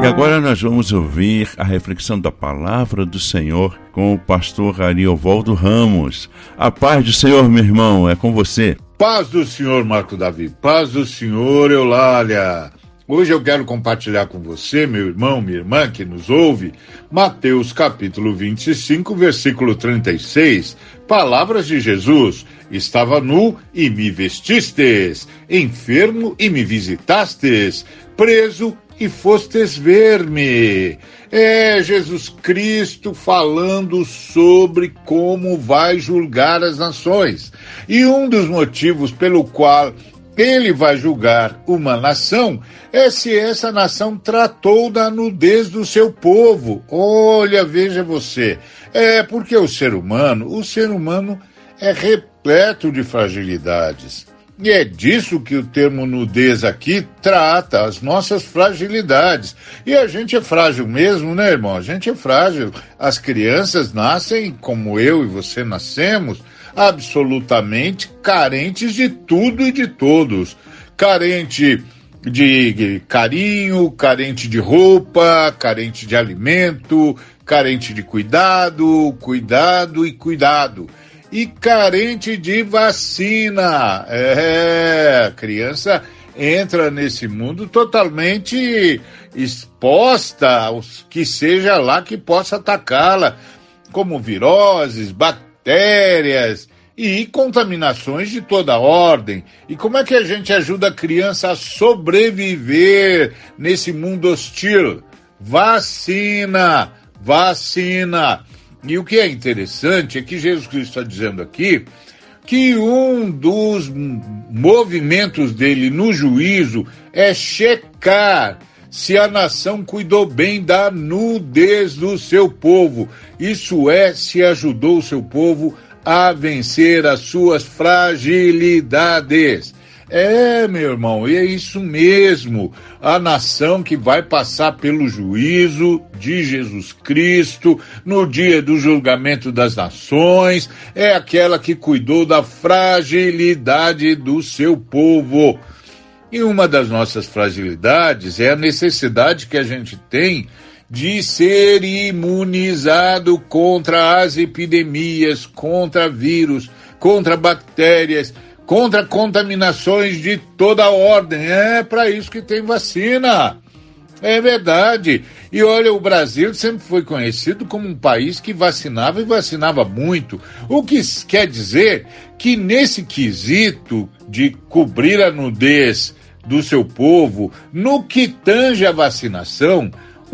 E 0.03 0.07
agora 0.07 0.41
nós 0.41 0.61
vamos 0.63 0.93
ouvir 0.93 1.51
a 1.57 1.65
reflexão 1.65 2.21
da 2.21 2.31
palavra 2.31 3.05
do 3.05 3.19
Senhor 3.19 3.79
com 3.93 4.15
o 4.15 4.19
pastor 4.19 4.81
Ariovaldo 4.81 5.53
Ramos. 5.53 6.31
A 6.57 6.71
paz 6.71 7.05
do 7.05 7.13
Senhor, 7.13 7.49
meu 7.49 7.65
irmão, 7.65 8.09
é 8.09 8.15
com 8.15 8.33
você. 8.33 8.77
Paz 8.99 9.29
do 9.29 9.45
Senhor, 9.45 9.85
Marco 9.85 10.17
Davi. 10.17 10.49
Paz 10.49 10.93
do 10.93 11.05
Senhor, 11.05 11.71
Eulália. 11.71 12.73
Hoje 13.07 13.31
eu 13.31 13.43
quero 13.43 13.62
compartilhar 13.67 14.26
com 14.26 14.41
você, 14.41 14.87
meu 14.87 15.09
irmão, 15.09 15.43
minha 15.43 15.59
irmã 15.59 15.91
que 15.91 16.03
nos 16.03 16.31
ouve, 16.31 16.73
Mateus 17.11 17.75
capítulo 17.75 18.35
25, 18.35 19.15
versículo 19.15 19.76
36, 19.76 20.79
palavras 21.07 21.67
de 21.67 21.79
Jesus. 21.79 22.47
Estava 22.71 23.21
nu 23.21 23.59
e 23.75 23.91
me 23.91 24.11
vestistes, 24.11 25.29
enfermo 25.49 26.35
e 26.38 26.49
me 26.49 26.65
visitastes, 26.65 27.85
preso 28.17 28.76
e 28.99 29.09
fostes 29.09 29.76
ver-me. 29.76 30.99
É 31.31 31.83
Jesus 31.83 32.29
Cristo 32.29 33.12
falando 33.12 34.05
sobre 34.05 34.95
como 35.05 35.59
vai 35.59 35.99
julgar 35.99 36.62
as 36.62 36.79
nações. 36.79 37.53
E 37.88 38.05
um 38.07 38.29
dos 38.29 38.49
motivos 38.49 39.11
pelo 39.11 39.45
qual 39.45 39.93
ele 40.37 40.73
vai 40.73 40.97
julgar 40.97 41.62
uma 41.67 41.97
nação 41.97 42.61
é 42.93 43.11
se 43.11 43.37
essa 43.37 43.73
nação 43.73 44.17
tratou 44.19 44.91
da 44.91 45.11
nudez 45.11 45.71
do 45.71 45.85
seu 45.85 46.12
povo. 46.12 46.85
Olha, 46.91 47.65
veja 47.65 48.05
você. 48.05 48.59
É 48.93 49.23
porque 49.23 49.57
o 49.57 49.67
ser 49.67 49.95
humano, 49.95 50.47
o 50.55 50.62
ser 50.62 50.91
humano 50.91 51.41
é 51.81 51.93
repleto 51.93 52.93
de 52.93 53.03
fragilidades. 53.03 54.26
E 54.59 54.71
é 54.71 54.85
disso 54.85 55.41
que 55.41 55.55
o 55.55 55.67
termo 55.67 56.07
nudez 56.07 56.65
aqui 56.65 57.07
trata, 57.21 57.85
as 57.85 58.01
nossas 58.01 58.43
fragilidades. 58.43 59.55
E 59.85 59.95
a 59.95 60.07
gente 60.07 60.35
é 60.35 60.41
frágil 60.41 60.89
mesmo, 60.89 61.35
né, 61.35 61.51
irmão? 61.51 61.77
A 61.77 61.83
gente 61.83 62.09
é 62.09 62.15
frágil. 62.15 62.73
As 62.99 63.19
crianças 63.19 63.93
nascem 63.93 64.53
como 64.53 64.99
eu 64.99 65.25
e 65.25 65.27
você 65.27 65.63
nascemos 65.63 66.43
absolutamente 66.75 68.11
carentes 68.23 68.95
de 68.95 69.11
tudo 69.11 69.63
e 69.63 69.71
de 69.71 69.87
todos. 69.87 70.57
Carente 70.97 71.85
de 72.23 73.03
carinho, 73.07 73.91
carente 73.91 74.49
de 74.49 74.59
roupa, 74.59 75.55
carente 75.59 76.07
de 76.07 76.17
alimento, 76.17 77.15
carente 77.45 77.95
de 77.95 78.03
cuidado, 78.03 79.15
cuidado 79.21 80.07
e 80.07 80.13
cuidado. 80.13 80.89
E 81.30 81.47
carente 81.47 82.37
de 82.37 82.62
vacina. 82.62 84.06
É, 84.09 85.33
criança 85.37 86.02
entra 86.37 86.90
nesse 86.90 87.26
mundo 87.26 87.66
totalmente 87.66 89.00
exposta 89.35 90.49
aos 90.66 91.06
que 91.09 91.25
seja 91.25 91.76
lá 91.78 92.02
que 92.02 92.16
possa 92.16 92.56
atacá-la, 92.56 93.37
como 93.90 94.21
viroses, 94.21 95.11
bactérias 95.11 96.68
e 96.97 97.26
contaminações 97.26 98.30
de 98.30 98.40
toda 98.40 98.78
ordem. 98.78 99.45
E 99.68 99.76
como 99.76 99.99
é 99.99 100.04
que 100.04 100.14
a 100.14 100.23
gente 100.23 100.52
ajuda 100.52 100.88
a 100.88 100.92
criança 100.92 101.50
a 101.50 101.56
sobreviver 101.56 103.35
nesse 103.59 103.92
mundo 103.92 104.30
hostil? 104.30 105.02
Vacina, 105.38 106.92
vacina. 107.21 108.45
E 108.87 108.99
o 108.99 109.05
que 109.05 109.19
é 109.19 109.26
interessante 109.26 110.19
é 110.19 110.23
que 110.23 110.38
Jesus 110.38 110.66
Cristo 110.66 110.99
está 110.99 111.02
dizendo 111.02 111.43
aqui 111.43 111.85
que 112.47 112.76
um 112.76 113.28
dos 113.28 113.93
movimentos 114.50 115.52
dele 115.52 115.90
no 115.90 116.11
juízo 116.12 116.87
é 117.12 117.35
checar 117.35 118.61
se 118.88 119.19
a 119.19 119.26
nação 119.28 119.85
cuidou 119.85 120.25
bem 120.25 120.62
da 120.62 120.88
nudez 120.90 121.97
do 121.97 122.16
seu 122.16 122.49
povo. 122.49 123.07
Isso 123.38 123.90
é, 123.90 124.14
se 124.14 124.43
ajudou 124.43 124.97
o 124.99 125.02
seu 125.02 125.23
povo 125.23 125.76
a 126.05 126.33
vencer 126.33 127.05
as 127.05 127.21
suas 127.21 127.64
fragilidades. 127.64 129.75
É, 130.09 130.69
meu 130.69 130.93
irmão, 130.93 131.29
e 131.29 131.35
é 131.35 131.45
isso 131.45 131.81
mesmo. 131.81 132.73
A 133.01 133.19
nação 133.19 133.83
que 133.83 133.97
vai 133.97 134.23
passar 134.23 134.77
pelo 134.77 135.09
juízo 135.09 136.01
de 136.17 136.45
Jesus 136.45 136.93
Cristo 136.93 137.81
no 138.05 138.25
dia 138.25 138.63
do 138.63 138.79
julgamento 138.79 139.51
das 139.51 139.75
nações 139.75 140.71
é 140.95 141.13
aquela 141.13 141.59
que 141.59 141.75
cuidou 141.75 142.25
da 142.25 142.41
fragilidade 142.41 144.15
do 144.15 144.41
seu 144.45 144.76
povo. 144.76 145.59
E 146.30 146.41
uma 146.41 146.69
das 146.69 146.89
nossas 146.89 147.26
fragilidades 147.26 148.39
é 148.39 148.50
a 148.50 148.57
necessidade 148.57 149.47
que 149.49 149.59
a 149.59 149.65
gente 149.65 149.97
tem 150.09 150.47
de 150.89 151.21
ser 151.21 151.83
imunizado 151.83 153.41
contra 153.41 154.21
as 154.21 154.37
epidemias, 154.37 155.47
contra 155.47 156.09
vírus, 156.09 156.71
contra 157.00 157.37
bactérias, 157.37 158.33
contra 158.67 159.07
contaminações 159.07 160.21
de 160.21 160.37
toda 160.37 160.91
ordem. 160.91 161.47
É 161.47 161.83
para 161.83 162.11
isso 162.11 162.31
que 162.31 162.43
tem 162.43 162.63
vacina. 162.63 163.59
É 164.21 164.41
verdade. 164.41 165.25
E 165.52 165.63
olha, 165.63 165.93
o 165.93 166.00
Brasil 166.00 166.52
sempre 166.55 166.81
foi 166.81 167.02
conhecido 167.02 167.65
como 167.65 167.89
um 167.89 167.95
país 167.95 168.41
que 168.41 168.52
vacinava 168.52 169.21
e 169.21 169.25
vacinava 169.25 169.85
muito. 169.85 170.41
O 170.69 170.83
que 170.83 171.00
quer 171.26 171.47
dizer 171.47 172.07
que 172.39 172.57
nesse 172.57 173.02
quesito 173.02 174.09
de 174.29 174.50
cobrir 174.69 175.23
a 175.23 175.31
nudez 175.31 176.15
do 176.47 176.63
seu 176.63 176.85
povo, 176.85 177.52
no 177.73 178.05
que 178.05 178.29
tange 178.29 178.87
a 178.87 178.93
vacinação, 178.93 179.91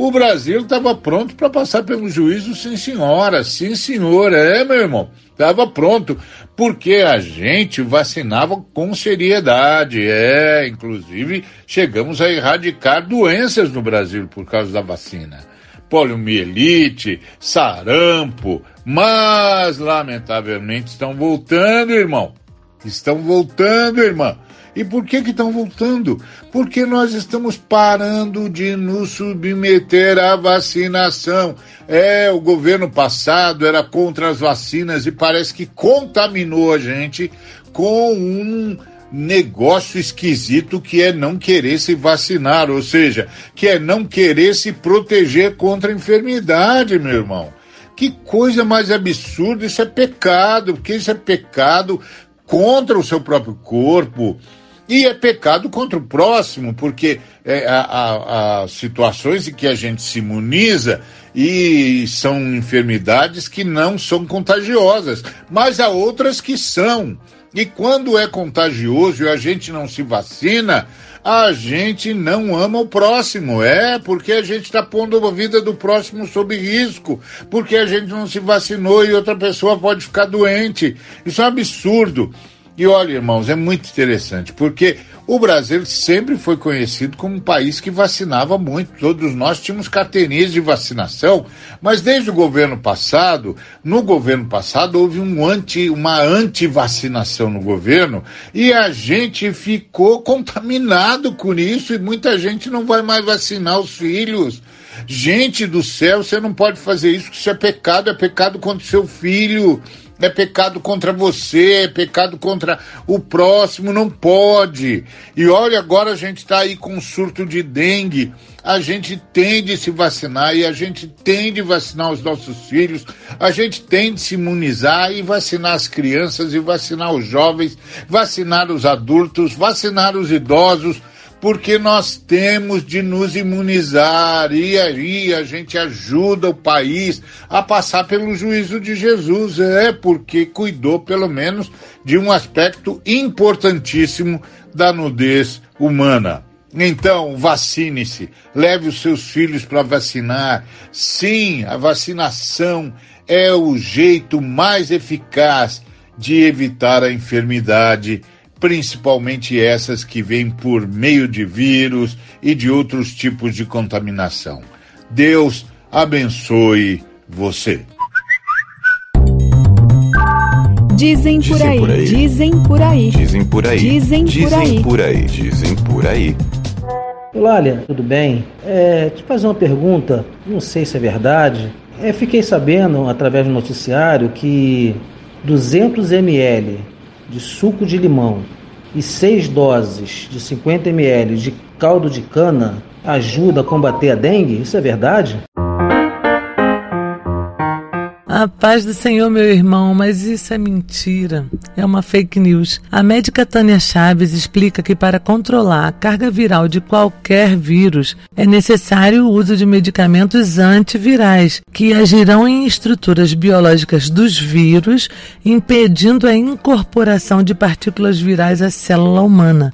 o 0.07 0.11
Brasil 0.11 0.63
estava 0.63 0.95
pronto 0.97 1.37
para 1.37 1.49
passar 1.49 1.85
pelo 1.85 2.09
juízo, 2.09 2.57
sim 2.57 2.77
senhora, 2.77 3.45
sim 3.45 3.77
senhora, 3.77 4.37
é 4.37 4.65
meu 4.65 4.81
irmão, 4.81 5.11
estava 5.31 5.65
pronto, 5.67 6.19
porque 6.57 6.97
a 6.97 7.21
gente 7.21 7.83
vacinava 7.83 8.57
com 8.75 8.95
seriedade, 8.95 10.03
é, 10.05 10.67
inclusive 10.67 11.45
chegamos 11.67 12.21
a 12.21 12.29
erradicar 12.29 13.07
doenças 13.07 13.71
no 13.71 13.81
Brasil 13.81 14.27
por 14.27 14.45
causa 14.45 14.73
da 14.73 14.81
vacina. 14.81 15.39
Poliomielite, 15.89 17.21
sarampo, 17.39 18.63
mas 18.85 19.79
lamentavelmente 19.79 20.89
estão 20.89 21.15
voltando, 21.15 21.93
irmão. 21.93 22.35
Estão 22.85 23.19
voltando, 23.19 24.01
irmã. 24.01 24.37
E 24.75 24.83
por 24.85 25.05
que 25.05 25.23
que 25.23 25.31
estão 25.31 25.53
voltando? 25.53 26.19
Porque 26.51 26.87
nós 26.87 27.13
estamos 27.13 27.57
parando 27.57 28.49
de 28.49 28.75
nos 28.75 29.11
submeter 29.11 30.19
à 30.19 30.35
vacinação. 30.35 31.55
É, 31.87 32.31
o 32.31 32.41
governo 32.41 32.91
passado 32.91 33.67
era 33.67 33.83
contra 33.83 34.31
as 34.31 34.41
vacinas 34.41 35.05
e 35.05 35.13
parece 35.13 35.53
que 35.53 35.67
contaminou 35.67 36.73
a 36.73 36.79
gente 36.79 37.31
com 37.71 38.15
um 38.15 38.79
negócio 39.13 40.01
esquisito 40.01 40.81
que 40.81 41.03
é 41.03 41.13
não 41.13 41.37
querer 41.37 41.79
se 41.79 41.95
vacinar, 41.95 42.71
ou 42.71 42.81
seja, 42.81 43.29
que 43.55 43.69
é 43.69 43.79
não 43.79 44.07
querer 44.07 44.55
se 44.55 44.73
proteger 44.73 45.57
contra 45.57 45.93
a 45.93 45.95
enfermidade, 45.95 46.99
meu 46.99 47.13
irmão. 47.13 47.53
Que 47.95 48.11
coisa 48.11 48.65
mais 48.65 48.91
absurda, 48.91 49.67
isso 49.67 49.83
é 49.83 49.85
pecado, 49.85 50.73
porque 50.75 50.95
isso 50.95 51.11
é 51.11 51.15
pecado 51.15 52.01
contra 52.53 52.99
o 52.99 53.03
seu 53.03 53.19
próprio 53.19 53.55
corpo, 53.55 54.37
e 54.93 55.07
é 55.07 55.15
pecado 55.15 55.71
contra 55.71 55.99
o 55.99 56.03
próximo, 56.03 56.75
porque 56.75 57.19
é, 57.43 57.67
há, 57.67 58.61
há, 58.61 58.69
situações 58.69 59.49
em 59.49 59.55
que 59.55 59.67
a 59.67 59.75
gente 59.75 60.03
se 60.03 60.19
imuniza 60.19 61.01
e 61.35 62.07
são 62.07 62.55
enfermidades 62.55 63.49
que 63.49 63.65
não 63.65 63.99
são 63.99 64.27
contagiosas, 64.27 65.25
mas 65.51 65.81
há 65.81 65.89
outras 65.89 66.43
que 66.43 66.59
são. 66.59 67.17
E 67.55 67.65
quando 67.65 68.19
é 68.19 68.27
contagioso 68.27 69.25
e 69.25 69.31
a 69.31 69.37
gente 69.37 69.73
não 69.73 69.89
se 69.89 70.03
vacina, 70.03 70.87
a 71.25 71.53
gente 71.53 72.13
não 72.13 72.55
ama 72.55 72.81
o 72.81 72.87
próximo. 72.87 73.63
É 73.63 73.99
porque 73.99 74.33
a 74.33 74.43
gente 74.43 74.65
está 74.65 74.83
pondo 74.83 75.27
a 75.27 75.31
vida 75.31 75.63
do 75.63 75.73
próximo 75.73 76.27
sob 76.27 76.55
risco, 76.55 77.19
porque 77.51 77.77
a 77.77 77.87
gente 77.87 78.09
não 78.09 78.27
se 78.27 78.41
vacinou 78.41 79.07
e 79.07 79.15
outra 79.15 79.35
pessoa 79.35 79.79
pode 79.79 80.05
ficar 80.05 80.27
doente. 80.27 80.97
Isso 81.25 81.41
é 81.41 81.45
um 81.45 81.49
absurdo. 81.49 82.31
E 82.77 82.87
olha, 82.87 83.13
irmãos, 83.13 83.51
é 83.51 83.55
muito 83.55 83.91
interessante, 83.91 84.51
porque 84.51 84.97
o 85.27 85.39
Brasil 85.39 85.85
sempre 85.85 86.39
foi 86.39 86.57
conhecido 86.57 87.19
como 87.19 87.37
um 87.37 87.41
país 87.41 87.81
que 87.81 87.91
vacinava 87.91 88.57
muito. 88.57 88.99
Todos 88.99 89.35
nós 89.35 89.61
tínhamos 89.61 89.89
carteirinhas 89.89 90.51
de 90.51 90.59
vacinação, 90.59 91.45
mas 91.83 92.01
desde 92.01 92.31
o 92.31 92.35
governo 92.35 92.79
passado, 92.79 93.55
no 93.85 94.03
governo 94.03 94.47
passado 94.47 94.99
houve 94.99 95.21
um 95.21 95.47
anti, 95.47 95.91
uma 95.91 96.23
anti-vacinação 96.23 97.51
no 97.51 97.61
governo 97.61 98.25
e 98.55 98.73
a 98.73 98.91
gente 98.91 99.53
ficou 99.53 100.23
contaminado 100.23 101.33
com 101.35 101.53
isso 101.53 101.93
e 101.93 101.99
muita 101.99 102.39
gente 102.39 102.71
não 102.71 102.87
vai 102.87 103.03
mais 103.03 103.23
vacinar 103.23 103.79
os 103.79 103.91
filhos. 103.91 104.63
Gente 105.07 105.67
do 105.67 105.83
céu, 105.83 106.23
você 106.23 106.41
não 106.41 106.53
pode 106.53 106.79
fazer 106.79 107.11
isso, 107.11 107.31
que 107.31 107.37
isso 107.37 107.51
é 107.51 107.55
pecado, 107.55 108.11
é 108.11 108.15
pecado 108.15 108.59
contra 108.59 108.85
o 108.85 108.87
seu 108.87 109.07
filho 109.07 109.83
é 110.23 110.31
pecado 110.31 110.79
contra 110.79 111.13
você, 111.13 111.85
é 111.85 111.89
pecado 111.89 112.39
contra 112.39 112.79
o 113.07 113.19
próximo, 113.19 113.93
não 113.93 114.09
pode. 114.09 115.05
E 115.37 115.47
olha, 115.49 115.79
agora 115.79 116.13
a 116.13 116.17
gente 116.17 116.39
está 116.39 116.61
aí 116.61 116.77
com 116.77 116.95
um 116.95 117.01
surto 117.01 117.45
de 117.45 117.63
dengue. 117.63 118.33
A 118.63 118.81
gente 118.81 119.21
tem 119.33 119.63
de 119.65 119.77
se 119.77 119.91
vacinar 119.91 120.55
e 120.55 120.65
a 120.65 120.71
gente 120.71 121.09
tem 121.09 121.53
de 121.53 121.61
vacinar 121.61 122.13
os 122.13 122.23
nossos 122.23 122.69
filhos, 122.69 123.05
a 123.41 123.51
gente 123.51 123.83
tem 123.83 124.15
de 124.15 124.21
se 124.21 124.35
imunizar 124.35 125.11
e 125.11 125.21
vacinar 125.21 125.73
as 125.73 125.89
crianças 125.89 126.55
e 126.55 126.61
vacinar 126.61 127.13
os 127.13 127.27
jovens, 127.27 127.77
vacinar 128.09 128.71
os 128.71 128.87
adultos, 128.87 129.55
vacinar 129.55 130.17
os 130.17 130.31
idosos 130.31 131.03
porque 131.43 131.77
nós 131.77 132.17
temos 132.17 132.87
de 132.87 133.03
nos 133.03 133.35
imunizar 133.35 134.53
e 134.53 134.79
aí 134.79 135.35
a 135.35 135.43
gente 135.43 135.77
ajuda 135.77 136.49
o 136.49 136.55
país 136.55 137.21
a 137.49 137.61
passar 137.61 138.05
pelo 138.05 138.33
juízo 138.33 138.79
de 138.79 138.95
Jesus, 138.95 139.59
é 139.59 139.93
porque 139.93 140.47
cuidou 140.47 141.01
pelo 141.01 141.29
menos 141.29 141.69
de 142.05 142.17
um 142.17 142.31
aspecto 142.31 143.03
importantíssimo 143.05 144.41
da 144.73 144.93
nudez 144.93 145.61
humana. 145.81 146.45
Então, 146.73 147.37
vacine-se, 147.37 148.31
leve 148.55 148.87
os 148.87 149.03
seus 149.03 149.29
filhos 149.29 149.65
para 149.65 149.83
vacinar. 149.83 150.65
Sim, 150.93 151.65
a 151.65 151.77
vacinação 151.77 152.95
é 153.27 153.53
o 153.53 153.77
jeito 153.77 154.41
mais 154.41 154.93
eficaz 154.93 155.83
de 156.17 156.41
evitar 156.45 157.03
a 157.03 157.13
enfermidade 157.13 158.23
principalmente 158.63 159.61
essas 159.61 160.05
que 160.05 160.23
vêm 160.23 160.49
por 160.49 160.87
meio 160.87 161.27
de 161.27 161.45
vírus 161.45 162.17
e 162.41 162.55
de 162.55 162.71
outros 162.71 163.13
tipos 163.13 163.57
de 163.57 163.65
contaminação. 163.65 164.63
Deus 165.11 165.67
abençoe 165.91 167.03
você. 167.29 167.81
Dizem 170.95 171.41
por, 171.41 171.59
dizem 171.59 171.69
aí, 171.69 171.79
por 171.81 171.91
aí, 171.91 172.05
dizem 172.05 172.63
por 172.63 172.81
aí, 172.81 173.11
dizem 173.11 173.45
por 173.45 173.67
aí, 173.67 173.79
dizem 173.79 174.25
por 174.25 174.55
aí, 174.55 174.63
dizem 174.63 174.83
por 174.83 175.01
aí, 175.01 175.25
dizem 175.25 175.75
por 175.75 176.07
aí. 176.07 176.37
Lália, 177.35 177.83
tudo 177.89 178.05
bem? 178.05 178.45
É, 178.65 179.11
te 179.11 179.25
fazer 179.25 179.49
uma 179.49 179.57
pergunta, 179.57 180.25
não 180.47 180.61
sei 180.61 180.85
se 180.85 180.97
é 180.97 181.01
verdade. 181.01 181.73
É, 182.01 182.13
fiquei 182.13 182.45
sabendo 182.45 183.09
através 183.09 183.45
do 183.45 183.53
noticiário 183.53 184.29
que 184.29 184.95
200 185.43 186.13
ml 186.13 186.92
de 187.33 187.41
suco 187.41 187.87
de 187.87 187.97
limão 187.97 188.43
e 188.95 189.01
6 189.01 189.49
doses 189.49 190.29
de 190.31 190.39
50 190.39 190.91
ml 190.91 191.35
de 191.37 191.55
caldo 191.79 192.11
de 192.11 192.21
cana 192.21 192.83
ajuda 193.03 193.63
a 193.63 193.65
combater 193.65 194.11
a 194.11 194.15
dengue? 194.15 194.61
Isso 194.61 194.77
é 194.77 194.81
verdade? 194.83 195.41
A 198.43 198.49
paz 198.49 198.85
do 198.85 198.93
Senhor, 198.93 199.31
meu 199.31 199.45
irmão, 199.45 199.95
mas 199.95 200.23
isso 200.25 200.53
é 200.53 200.59
mentira. 200.59 201.47
É 201.77 201.85
uma 201.85 202.03
fake 202.03 202.41
news. 202.41 202.81
A 202.91 203.01
médica 203.01 203.47
Tânia 203.47 203.79
Chaves 203.79 204.33
explica 204.33 204.83
que 204.83 204.97
para 204.97 205.21
controlar 205.21 205.87
a 205.87 205.93
carga 205.93 206.29
viral 206.29 206.67
de 206.67 206.81
qualquer 206.81 207.57
vírus 207.57 208.17
é 208.37 208.45
necessário 208.45 209.27
o 209.27 209.31
uso 209.31 209.57
de 209.57 209.65
medicamentos 209.65 210.59
antivirais, 210.59 211.61
que 211.73 211.93
agirão 211.93 212.49
em 212.49 212.67
estruturas 212.67 213.33
biológicas 213.33 214.11
dos 214.11 214.37
vírus, 214.37 215.09
impedindo 215.45 216.27
a 216.27 216.35
incorporação 216.35 217.45
de 217.45 217.55
partículas 217.55 218.21
virais 218.21 218.61
à 218.61 218.71
célula 218.71 219.21
humana. 219.21 219.73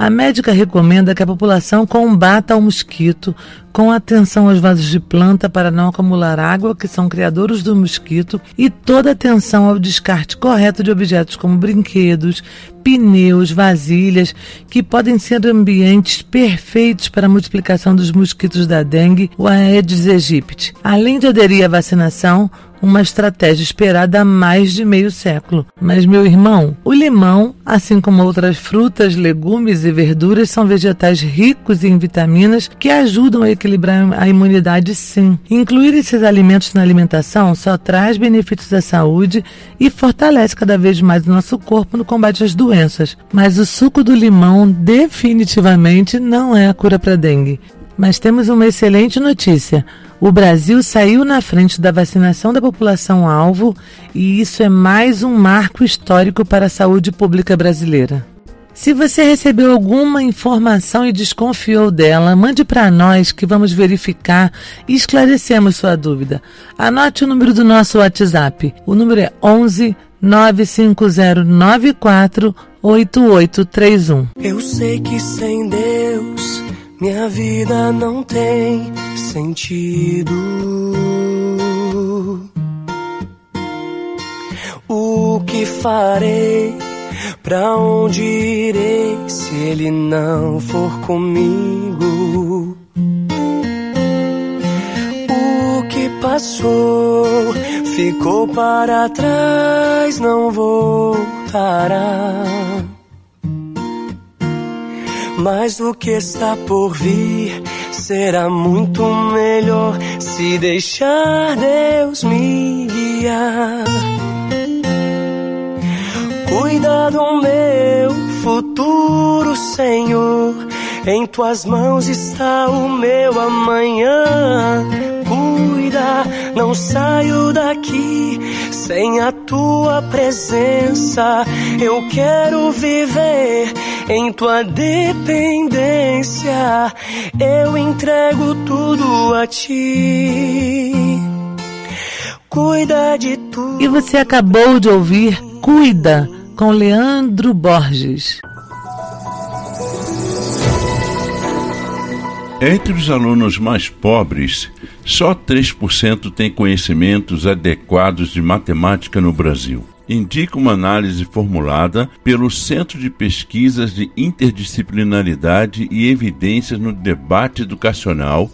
A 0.00 0.08
médica 0.08 0.50
recomenda 0.50 1.14
que 1.14 1.22
a 1.22 1.26
população 1.26 1.86
combata 1.86 2.56
o 2.56 2.62
mosquito 2.62 3.36
com 3.70 3.92
atenção 3.92 4.48
aos 4.48 4.58
vasos 4.58 4.86
de 4.86 4.98
planta 4.98 5.46
para 5.46 5.70
não 5.70 5.88
acumular 5.90 6.40
água, 6.40 6.74
que 6.74 6.88
são 6.88 7.06
criadores 7.06 7.62
do 7.62 7.76
mosquito, 7.76 8.40
e 8.56 8.70
toda 8.70 9.10
atenção 9.10 9.66
ao 9.66 9.78
descarte 9.78 10.38
correto 10.38 10.82
de 10.82 10.90
objetos 10.90 11.36
como 11.36 11.58
brinquedos, 11.58 12.42
pneus, 12.82 13.50
vasilhas, 13.50 14.34
que 14.68 14.82
podem 14.82 15.18
ser 15.18 15.46
ambientes 15.46 16.22
perfeitos 16.22 17.08
para 17.08 17.26
a 17.26 17.30
multiplicação 17.30 17.94
dos 17.94 18.10
mosquitos 18.12 18.66
da 18.66 18.82
dengue, 18.82 19.30
o 19.36 19.46
Aedes 19.46 20.06
aegypti. 20.06 20.74
Além 20.82 21.18
de 21.18 21.26
aderir 21.26 21.64
à 21.64 21.68
vacinação, 21.68 22.50
uma 22.82 23.02
estratégia 23.02 23.62
esperada 23.62 24.20
há 24.20 24.24
mais 24.24 24.72
de 24.72 24.84
meio 24.84 25.10
século. 25.10 25.66
Mas, 25.80 26.06
meu 26.06 26.24
irmão, 26.24 26.76
o 26.84 26.92
limão, 26.92 27.54
assim 27.64 28.00
como 28.00 28.24
outras 28.24 28.56
frutas, 28.56 29.14
legumes 29.14 29.84
e 29.84 29.92
verduras, 29.92 30.50
são 30.50 30.66
vegetais 30.66 31.20
ricos 31.20 31.84
em 31.84 31.98
vitaminas 31.98 32.70
que 32.78 32.88
ajudam 32.90 33.42
a 33.42 33.50
equilibrar 33.50 34.08
a 34.18 34.28
imunidade, 34.28 34.94
sim. 34.94 35.38
Incluir 35.50 35.94
esses 35.94 36.22
alimentos 36.22 36.72
na 36.72 36.82
alimentação 36.82 37.54
só 37.54 37.76
traz 37.76 38.16
benefícios 38.16 38.72
à 38.72 38.80
saúde 38.80 39.44
e 39.78 39.90
fortalece 39.90 40.56
cada 40.56 40.78
vez 40.78 41.00
mais 41.00 41.26
o 41.26 41.30
nosso 41.30 41.58
corpo 41.58 41.96
no 41.96 42.04
combate 42.04 42.42
às 42.44 42.54
doenças. 42.54 42.69
Mas 43.32 43.58
o 43.58 43.66
suco 43.66 44.02
do 44.02 44.14
limão 44.14 44.70
definitivamente 44.70 46.18
não 46.18 46.56
é 46.56 46.68
a 46.68 46.74
cura 46.74 46.98
para 46.98 47.16
dengue. 47.16 47.60
Mas 47.96 48.18
temos 48.18 48.48
uma 48.48 48.66
excelente 48.66 49.20
notícia. 49.20 49.84
O 50.20 50.30
Brasil 50.30 50.82
saiu 50.82 51.24
na 51.24 51.40
frente 51.40 51.80
da 51.80 51.90
vacinação 51.90 52.52
da 52.52 52.60
população 52.60 53.28
alvo 53.28 53.74
e 54.14 54.40
isso 54.40 54.62
é 54.62 54.68
mais 54.68 55.22
um 55.22 55.34
marco 55.34 55.82
histórico 55.82 56.44
para 56.44 56.66
a 56.66 56.70
saúde 56.70 57.10
pública 57.10 57.56
brasileira. 57.56 58.24
Se 58.72 58.94
você 58.94 59.22
recebeu 59.24 59.72
alguma 59.72 60.22
informação 60.22 61.06
e 61.06 61.12
desconfiou 61.12 61.90
dela, 61.90 62.34
mande 62.36 62.64
para 62.64 62.90
nós 62.90 63.32
que 63.32 63.44
vamos 63.44 63.72
verificar 63.72 64.52
e 64.88 64.94
esclarecemos 64.94 65.76
sua 65.76 65.96
dúvida. 65.96 66.40
Anote 66.78 67.24
o 67.24 67.26
número 67.26 67.52
do 67.52 67.64
nosso 67.64 67.98
WhatsApp. 67.98 68.74
O 68.86 68.94
número 68.94 69.20
é 69.20 69.32
11 69.42 69.94
95094 70.20 72.54
8831. 72.82 74.26
Eu 74.36 74.60
sei 74.60 74.98
que 75.00 75.20
sem 75.20 75.68
Deus 75.68 76.62
minha 77.00 77.28
vida 77.30 77.90
não 77.92 78.22
tem 78.22 78.92
sentido. 79.16 80.34
O 84.86 85.40
que 85.46 85.64
farei? 85.64 86.76
Pra 87.42 87.74
onde 87.76 88.22
irei 88.22 89.16
se 89.28 89.54
ele 89.54 89.90
não 89.90 90.60
for 90.60 91.00
comigo? 91.00 92.76
Que 95.90 96.08
passou 96.20 97.52
ficou 97.96 98.48
para 98.48 99.08
trás, 99.08 100.18
não 100.18 100.50
voltará. 100.50 102.44
Mas 105.38 105.80
o 105.80 105.94
que 105.94 106.10
está 106.10 106.56
por 106.66 106.94
vir 106.94 107.62
será 107.90 108.48
muito 108.48 109.02
melhor 109.04 109.98
se 110.18 110.58
deixar 110.58 111.56
Deus 111.56 112.24
me 112.24 112.86
guiar. 112.86 113.84
Cuida 116.48 117.10
do 117.10 117.40
meu 117.40 118.10
futuro, 118.42 119.56
Senhor. 119.56 120.54
Em 121.06 121.26
tuas 121.26 121.64
mãos 121.64 122.08
está 122.08 122.68
o 122.68 122.88
meu 122.88 123.40
amanhã. 123.40 124.84
Cuida, 126.00 126.24
não 126.56 126.74
saio 126.74 127.52
daqui 127.52 128.40
sem 128.72 129.20
a 129.20 129.30
tua 129.30 130.00
presença. 130.02 131.44
Eu 131.78 132.08
quero 132.08 132.72
viver 132.72 133.70
em 134.08 134.32
tua 134.32 134.64
dependência. 134.64 136.50
Eu 137.38 137.76
entrego 137.76 138.54
tudo 138.64 139.34
a 139.34 139.46
ti. 139.46 141.18
Cuida 142.48 143.18
de 143.18 143.36
tudo. 143.36 143.82
E 143.82 143.86
você 143.86 144.16
acabou 144.16 144.80
de 144.80 144.88
ouvir 144.88 145.38
Cuida 145.60 146.26
com 146.56 146.70
Leandro 146.70 147.52
Borges. 147.52 148.40
Entre 152.62 152.92
os 152.92 153.08
alunos 153.08 153.58
mais 153.58 153.88
pobres, 153.88 154.70
só 155.02 155.34
3% 155.34 156.30
têm 156.30 156.50
conhecimentos 156.50 157.46
adequados 157.46 158.30
de 158.30 158.42
matemática 158.42 159.20
no 159.20 159.32
Brasil 159.32 159.84
indica 160.12 160.58
uma 160.58 160.72
análise 160.72 161.24
formulada 161.24 162.10
pelo 162.24 162.50
Centro 162.50 162.98
de 162.98 163.08
Pesquisas 163.08 163.94
de 163.94 164.10
Interdisciplinaridade 164.16 165.88
e 165.90 166.08
Evidências 166.08 166.80
no 166.80 166.92
Debate 166.92 167.62
Educacional, 167.62 168.50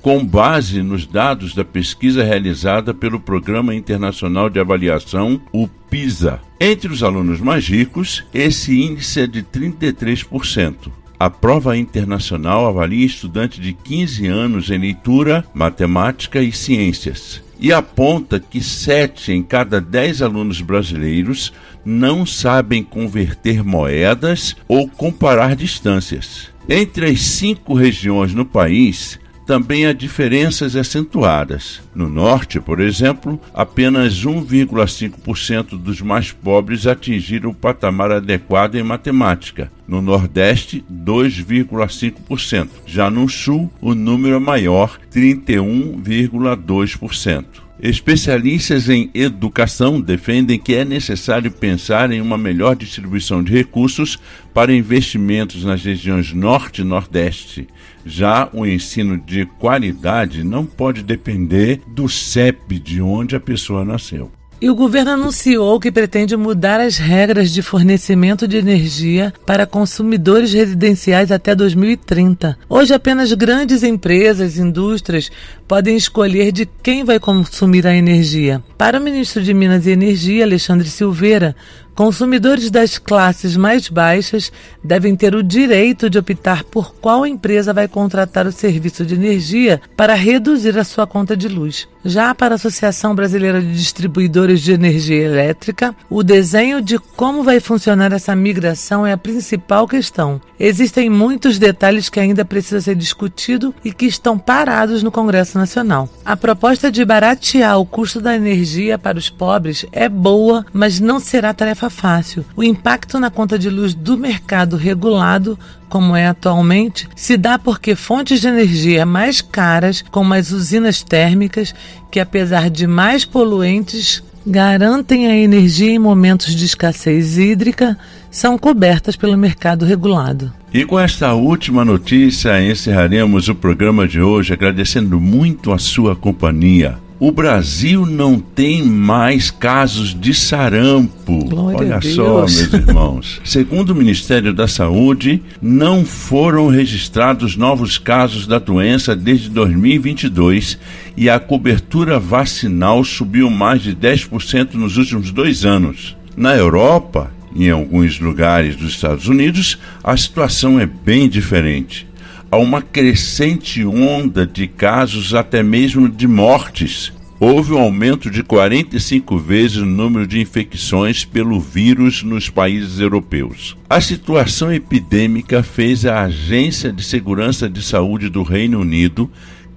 com 0.00 0.24
base 0.24 0.82
nos 0.82 1.06
dados 1.06 1.52
da 1.52 1.64
pesquisa 1.64 2.22
realizada 2.22 2.94
pelo 2.94 3.18
Programa 3.18 3.74
Internacional 3.74 4.48
de 4.48 4.60
Avaliação, 4.60 5.40
o 5.52 5.66
PISA. 5.68 6.40
Entre 6.60 6.90
os 6.90 7.02
alunos 7.02 7.40
mais 7.40 7.66
ricos, 7.66 8.24
esse 8.32 8.80
índice 8.80 9.20
é 9.22 9.26
de 9.26 9.42
33%. 9.42 10.92
A 11.20 11.28
prova 11.28 11.76
internacional 11.76 12.66
avalia 12.66 13.04
estudantes 13.04 13.60
de 13.60 13.74
15 13.74 14.26
anos 14.26 14.70
em 14.70 14.78
leitura, 14.78 15.44
matemática 15.52 16.40
e 16.40 16.50
ciências 16.50 17.42
e 17.60 17.74
aponta 17.74 18.40
que 18.40 18.62
sete 18.62 19.30
em 19.30 19.42
cada 19.42 19.82
dez 19.82 20.22
alunos 20.22 20.62
brasileiros 20.62 21.52
não 21.84 22.24
sabem 22.24 22.82
converter 22.82 23.62
moedas 23.62 24.56
ou 24.66 24.88
comparar 24.88 25.54
distâncias. 25.54 26.48
Entre 26.66 27.04
as 27.04 27.20
cinco 27.20 27.74
regiões 27.74 28.32
no 28.32 28.46
país, 28.46 29.19
também 29.50 29.84
há 29.84 29.92
diferenças 29.92 30.76
acentuadas. 30.76 31.82
No 31.92 32.08
norte, 32.08 32.60
por 32.60 32.78
exemplo, 32.78 33.40
apenas 33.52 34.24
1,5% 34.24 35.70
dos 35.70 36.00
mais 36.00 36.30
pobres 36.30 36.86
atingiram 36.86 37.50
o 37.50 37.54
patamar 37.54 38.12
adequado 38.12 38.76
em 38.76 38.84
matemática. 38.84 39.68
No 39.88 40.00
Nordeste, 40.00 40.84
2,5%. 40.88 42.68
Já 42.86 43.10
no 43.10 43.28
Sul, 43.28 43.68
o 43.80 43.92
número 43.92 44.36
é 44.36 44.38
maior, 44.38 45.00
31,2%. 45.12 47.44
Especialistas 47.82 48.90
em 48.90 49.10
educação 49.14 50.02
defendem 50.02 50.58
que 50.58 50.74
é 50.74 50.84
necessário 50.84 51.50
pensar 51.50 52.10
em 52.10 52.20
uma 52.20 52.36
melhor 52.36 52.76
distribuição 52.76 53.42
de 53.42 53.52
recursos 53.52 54.18
para 54.52 54.74
investimentos 54.74 55.64
nas 55.64 55.82
regiões 55.82 56.30
Norte 56.34 56.82
e 56.82 56.84
Nordeste. 56.84 57.66
Já 58.04 58.50
o 58.52 58.66
ensino 58.66 59.16
de 59.16 59.46
qualidade 59.46 60.44
não 60.44 60.66
pode 60.66 61.02
depender 61.02 61.80
do 61.86 62.06
CEP 62.06 62.78
de 62.78 63.00
onde 63.00 63.34
a 63.34 63.40
pessoa 63.40 63.82
nasceu. 63.82 64.30
E 64.62 64.68
o 64.68 64.74
governo 64.74 65.12
anunciou 65.12 65.80
que 65.80 65.90
pretende 65.90 66.36
mudar 66.36 66.80
as 66.80 66.98
regras 66.98 67.50
de 67.50 67.62
fornecimento 67.62 68.46
de 68.46 68.58
energia 68.58 69.32
para 69.46 69.66
consumidores 69.66 70.52
residenciais 70.52 71.32
até 71.32 71.54
2030. 71.54 72.58
Hoje, 72.68 72.92
apenas 72.92 73.32
grandes 73.32 73.82
empresas, 73.82 74.58
indústrias 74.58 75.30
podem 75.66 75.96
escolher 75.96 76.52
de 76.52 76.68
quem 76.82 77.04
vai 77.04 77.18
consumir 77.18 77.86
a 77.86 77.96
energia. 77.96 78.62
Para 78.76 79.00
o 79.00 79.02
ministro 79.02 79.42
de 79.42 79.54
Minas 79.54 79.86
e 79.86 79.92
Energia, 79.92 80.44
Alexandre 80.44 80.90
Silveira, 80.90 81.56
Consumidores 82.00 82.70
das 82.70 82.96
classes 82.96 83.58
mais 83.58 83.90
baixas 83.90 84.50
devem 84.82 85.14
ter 85.14 85.34
o 85.34 85.42
direito 85.42 86.08
de 86.08 86.18
optar 86.18 86.64
por 86.64 86.94
qual 86.94 87.26
empresa 87.26 87.74
vai 87.74 87.86
contratar 87.86 88.46
o 88.46 88.52
serviço 88.52 89.04
de 89.04 89.14
energia 89.14 89.82
para 89.98 90.14
reduzir 90.14 90.78
a 90.78 90.84
sua 90.84 91.06
conta 91.06 91.36
de 91.36 91.46
luz. 91.46 91.86
Já 92.04 92.34
para 92.34 92.54
a 92.54 92.56
Associação 92.56 93.14
Brasileira 93.14 93.60
de 93.60 93.72
Distribuidores 93.72 94.60
de 94.62 94.72
Energia 94.72 95.22
Elétrica, 95.22 95.94
o 96.08 96.22
desenho 96.22 96.80
de 96.80 96.98
como 96.98 97.42
vai 97.42 97.60
funcionar 97.60 98.12
essa 98.12 98.34
migração 98.34 99.06
é 99.06 99.12
a 99.12 99.18
principal 99.18 99.86
questão. 99.86 100.40
Existem 100.58 101.10
muitos 101.10 101.58
detalhes 101.58 102.08
que 102.08 102.18
ainda 102.18 102.44
precisam 102.44 102.80
ser 102.80 102.94
discutidos 102.94 103.72
e 103.84 103.92
que 103.92 104.06
estão 104.06 104.38
parados 104.38 105.02
no 105.02 105.10
Congresso 105.10 105.58
Nacional. 105.58 106.08
A 106.24 106.36
proposta 106.36 106.90
de 106.90 107.04
baratear 107.04 107.78
o 107.78 107.86
custo 107.86 108.20
da 108.20 108.34
energia 108.34 108.98
para 108.98 109.18
os 109.18 109.28
pobres 109.28 109.84
é 109.92 110.08
boa, 110.08 110.64
mas 110.72 111.00
não 111.00 111.20
será 111.20 111.52
tarefa 111.52 111.90
fácil. 111.90 112.44
O 112.56 112.64
impacto 112.64 113.18
na 113.18 113.30
conta 113.30 113.58
de 113.58 113.68
luz 113.68 113.94
do 113.94 114.16
mercado 114.16 114.76
regulado 114.76 115.58
como 115.90 116.16
é 116.16 116.28
atualmente, 116.28 117.08
se 117.16 117.36
dá 117.36 117.58
porque 117.58 117.94
fontes 117.94 118.40
de 118.40 118.48
energia 118.48 119.04
mais 119.04 119.42
caras, 119.42 120.02
como 120.10 120.32
as 120.32 120.52
usinas 120.52 121.02
térmicas, 121.02 121.74
que 122.10 122.20
apesar 122.20 122.70
de 122.70 122.86
mais 122.86 123.24
poluentes, 123.24 124.22
garantem 124.46 125.26
a 125.26 125.36
energia 125.36 125.90
em 125.90 125.98
momentos 125.98 126.54
de 126.54 126.64
escassez 126.64 127.36
hídrica, 127.36 127.98
são 128.30 128.56
cobertas 128.56 129.16
pelo 129.16 129.36
mercado 129.36 129.84
regulado. 129.84 130.52
E 130.72 130.84
com 130.84 130.98
esta 130.98 131.34
última 131.34 131.84
notícia 131.84 132.64
encerraremos 132.64 133.48
o 133.48 133.54
programa 133.54 134.06
de 134.06 134.20
hoje 134.20 134.52
agradecendo 134.52 135.20
muito 135.20 135.72
a 135.72 135.78
sua 135.78 136.14
companhia 136.14 136.96
o 137.20 137.30
Brasil 137.30 138.06
não 138.06 138.40
tem 138.40 138.82
mais 138.82 139.50
casos 139.50 140.18
de 140.18 140.32
sarampo. 140.32 141.44
Glória 141.44 141.78
Olha 141.78 142.00
só, 142.00 142.38
meus 142.38 142.72
irmãos. 142.72 143.40
Segundo 143.44 143.90
o 143.90 143.94
Ministério 143.94 144.54
da 144.54 144.66
Saúde, 144.66 145.42
não 145.60 146.02
foram 146.02 146.68
registrados 146.68 147.56
novos 147.56 147.98
casos 147.98 148.46
da 148.46 148.58
doença 148.58 149.14
desde 149.14 149.50
2022 149.50 150.78
e 151.14 151.28
a 151.28 151.38
cobertura 151.38 152.18
vacinal 152.18 153.04
subiu 153.04 153.50
mais 153.50 153.82
de 153.82 153.94
10% 153.94 154.72
nos 154.74 154.96
últimos 154.96 155.30
dois 155.30 155.66
anos. 155.66 156.16
Na 156.34 156.56
Europa, 156.56 157.30
em 157.54 157.68
alguns 157.68 158.18
lugares 158.18 158.76
dos 158.76 158.92
Estados 158.92 159.28
Unidos, 159.28 159.78
a 160.02 160.16
situação 160.16 160.80
é 160.80 160.86
bem 160.86 161.28
diferente 161.28 162.09
a 162.50 162.56
uma 162.56 162.82
crescente 162.82 163.84
onda 163.84 164.44
de 164.44 164.66
casos, 164.66 165.34
até 165.34 165.62
mesmo 165.62 166.08
de 166.08 166.26
mortes. 166.26 167.12
Houve 167.38 167.72
um 167.72 167.78
aumento 167.78 168.30
de 168.30 168.42
45 168.42 169.38
vezes 169.38 169.78
no 169.78 169.86
número 169.86 170.26
de 170.26 170.40
infecções 170.40 171.24
pelo 171.24 171.58
vírus 171.58 172.22
nos 172.22 172.50
países 172.50 172.98
europeus. 172.98 173.76
A 173.88 174.00
situação 174.00 174.70
epidêmica 174.70 175.62
fez 175.62 176.04
a 176.04 176.24
Agência 176.24 176.92
de 176.92 177.02
Segurança 177.02 177.68
de 177.68 177.82
Saúde 177.82 178.28
do 178.28 178.42
Reino 178.42 178.80
Unido 178.80 179.30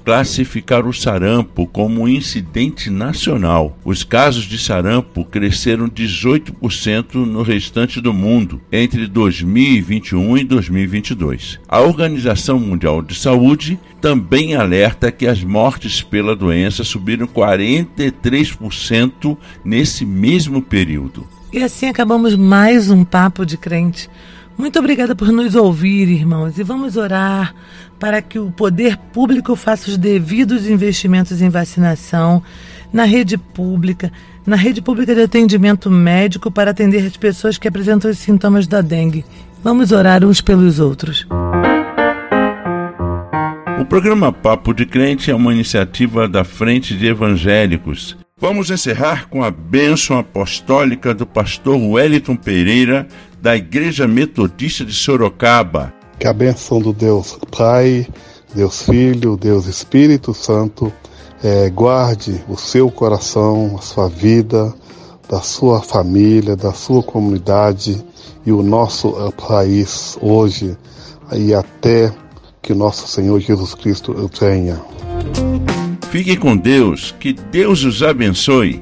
classificar 0.04 0.86
o 0.86 0.94
sarampo 0.94 1.66
como 1.68 2.02
um 2.02 2.08
incidente 2.08 2.90
nacional. 2.90 3.78
Os 3.84 4.04
casos 4.04 4.46
de 4.46 4.58
sarampo 4.58 5.26
cresceram 5.26 5.90
18% 5.90 7.16
no 7.16 7.42
restante 7.42 8.02
do 8.02 8.14
mundo 8.14 8.62
entre 8.72 9.08
2021 9.08 10.38
e 10.38 10.44
2022. 10.44 11.60
A 11.68 11.82
Organização 11.82 12.60
Mundial 12.60 13.02
de 13.02 13.16
Saúde 13.16 13.80
também 14.02 14.56
alerta 14.56 15.12
que 15.12 15.26
as 15.26 15.44
mortes 15.44 16.02
pela 16.02 16.36
doença 16.36 16.84
subiram 16.84 17.26
43% 17.26 19.38
nesse 19.64 20.06
mesmo 20.06 20.62
período. 20.62 21.26
E 21.54 21.62
assim 21.62 21.88
acabamos 21.88 22.36
mais 22.36 22.90
um 22.90 23.06
papo 23.06 23.46
de 23.46 23.58
crente. 23.58 24.10
Muito 24.58 24.80
obrigada 24.80 25.16
por 25.16 25.32
nos 25.32 25.56
ouvir, 25.56 26.08
irmãos, 26.08 26.58
e 26.58 26.64
vamos 26.64 26.96
orar 26.96 27.56
para 28.00 28.22
que 28.22 28.38
o 28.38 28.52
poder 28.52 28.98
público 28.98 29.56
faça 29.56 29.90
os 29.90 29.98
devidos 29.98 30.68
investimentos 30.68 31.42
em 31.42 31.50
vacinação 31.50 32.42
na 32.92 33.06
rede 33.06 33.38
pública, 33.38 34.12
na 34.46 34.56
rede 34.56 34.82
pública 34.82 35.16
de 35.16 35.22
atendimento 35.22 35.90
médico 35.90 36.52
para 36.52 36.72
atender 36.72 37.06
as 37.06 37.18
pessoas 37.18 37.58
que 37.58 37.68
apresentam 37.68 38.12
os 38.12 38.20
sintomas 38.20 38.68
da 38.68 38.82
dengue. 38.82 39.26
Vamos 39.64 39.92
orar 39.92 40.24
uns 40.24 40.42
pelos 40.42 40.80
outros. 40.80 41.26
O 43.80 43.86
programa 43.86 44.32
Papo 44.32 44.74
de 44.74 44.86
Crente 44.86 45.32
é 45.32 45.36
uma 45.36 45.52
iniciativa 45.52 46.28
da 46.28 46.44
Frente 46.44 46.96
de 46.96 47.08
Evangélicos. 47.08 48.16
Vamos 48.38 48.70
encerrar 48.70 49.28
com 49.30 49.44
a 49.44 49.50
bênção 49.50 50.20
apostólica 50.20 51.14
do 51.14 51.26
pastor 51.26 51.78
Wellington 51.78 52.36
Pereira, 52.36 53.08
da 53.44 53.58
Igreja 53.58 54.08
Metodista 54.08 54.86
de 54.86 54.94
Sorocaba. 54.94 55.94
Que 56.18 56.26
a 56.26 56.32
bênção 56.32 56.80
do 56.80 56.94
Deus 56.94 57.38
Pai, 57.52 58.08
Deus 58.56 58.84
Filho, 58.84 59.36
Deus 59.36 59.66
Espírito 59.66 60.34
Santo 60.34 60.94
é, 61.44 61.70
guarde 61.70 62.42
o 62.48 62.56
seu 62.56 62.90
coração, 62.90 63.76
a 63.78 63.82
sua 63.82 64.08
vida, 64.08 64.74
da 65.28 65.42
sua 65.42 65.82
família, 65.82 66.56
da 66.56 66.72
sua 66.72 67.04
comunidade 67.04 68.02
e 68.46 68.52
o 68.54 68.64
nosso 68.64 69.10
uh, 69.10 69.30
país 69.34 70.18
hoje 70.22 70.78
e 71.34 71.54
até 71.54 72.14
que 72.62 72.74
nosso 72.74 73.10
Senhor 73.10 73.42
Jesus 73.42 73.76
Cristo 73.76 74.16
venha. 74.40 74.82
Fique 76.10 76.38
com 76.38 76.56
Deus, 76.56 77.14
que 77.20 77.34
Deus 77.34 77.84
os 77.84 78.02
abençoe. 78.02 78.82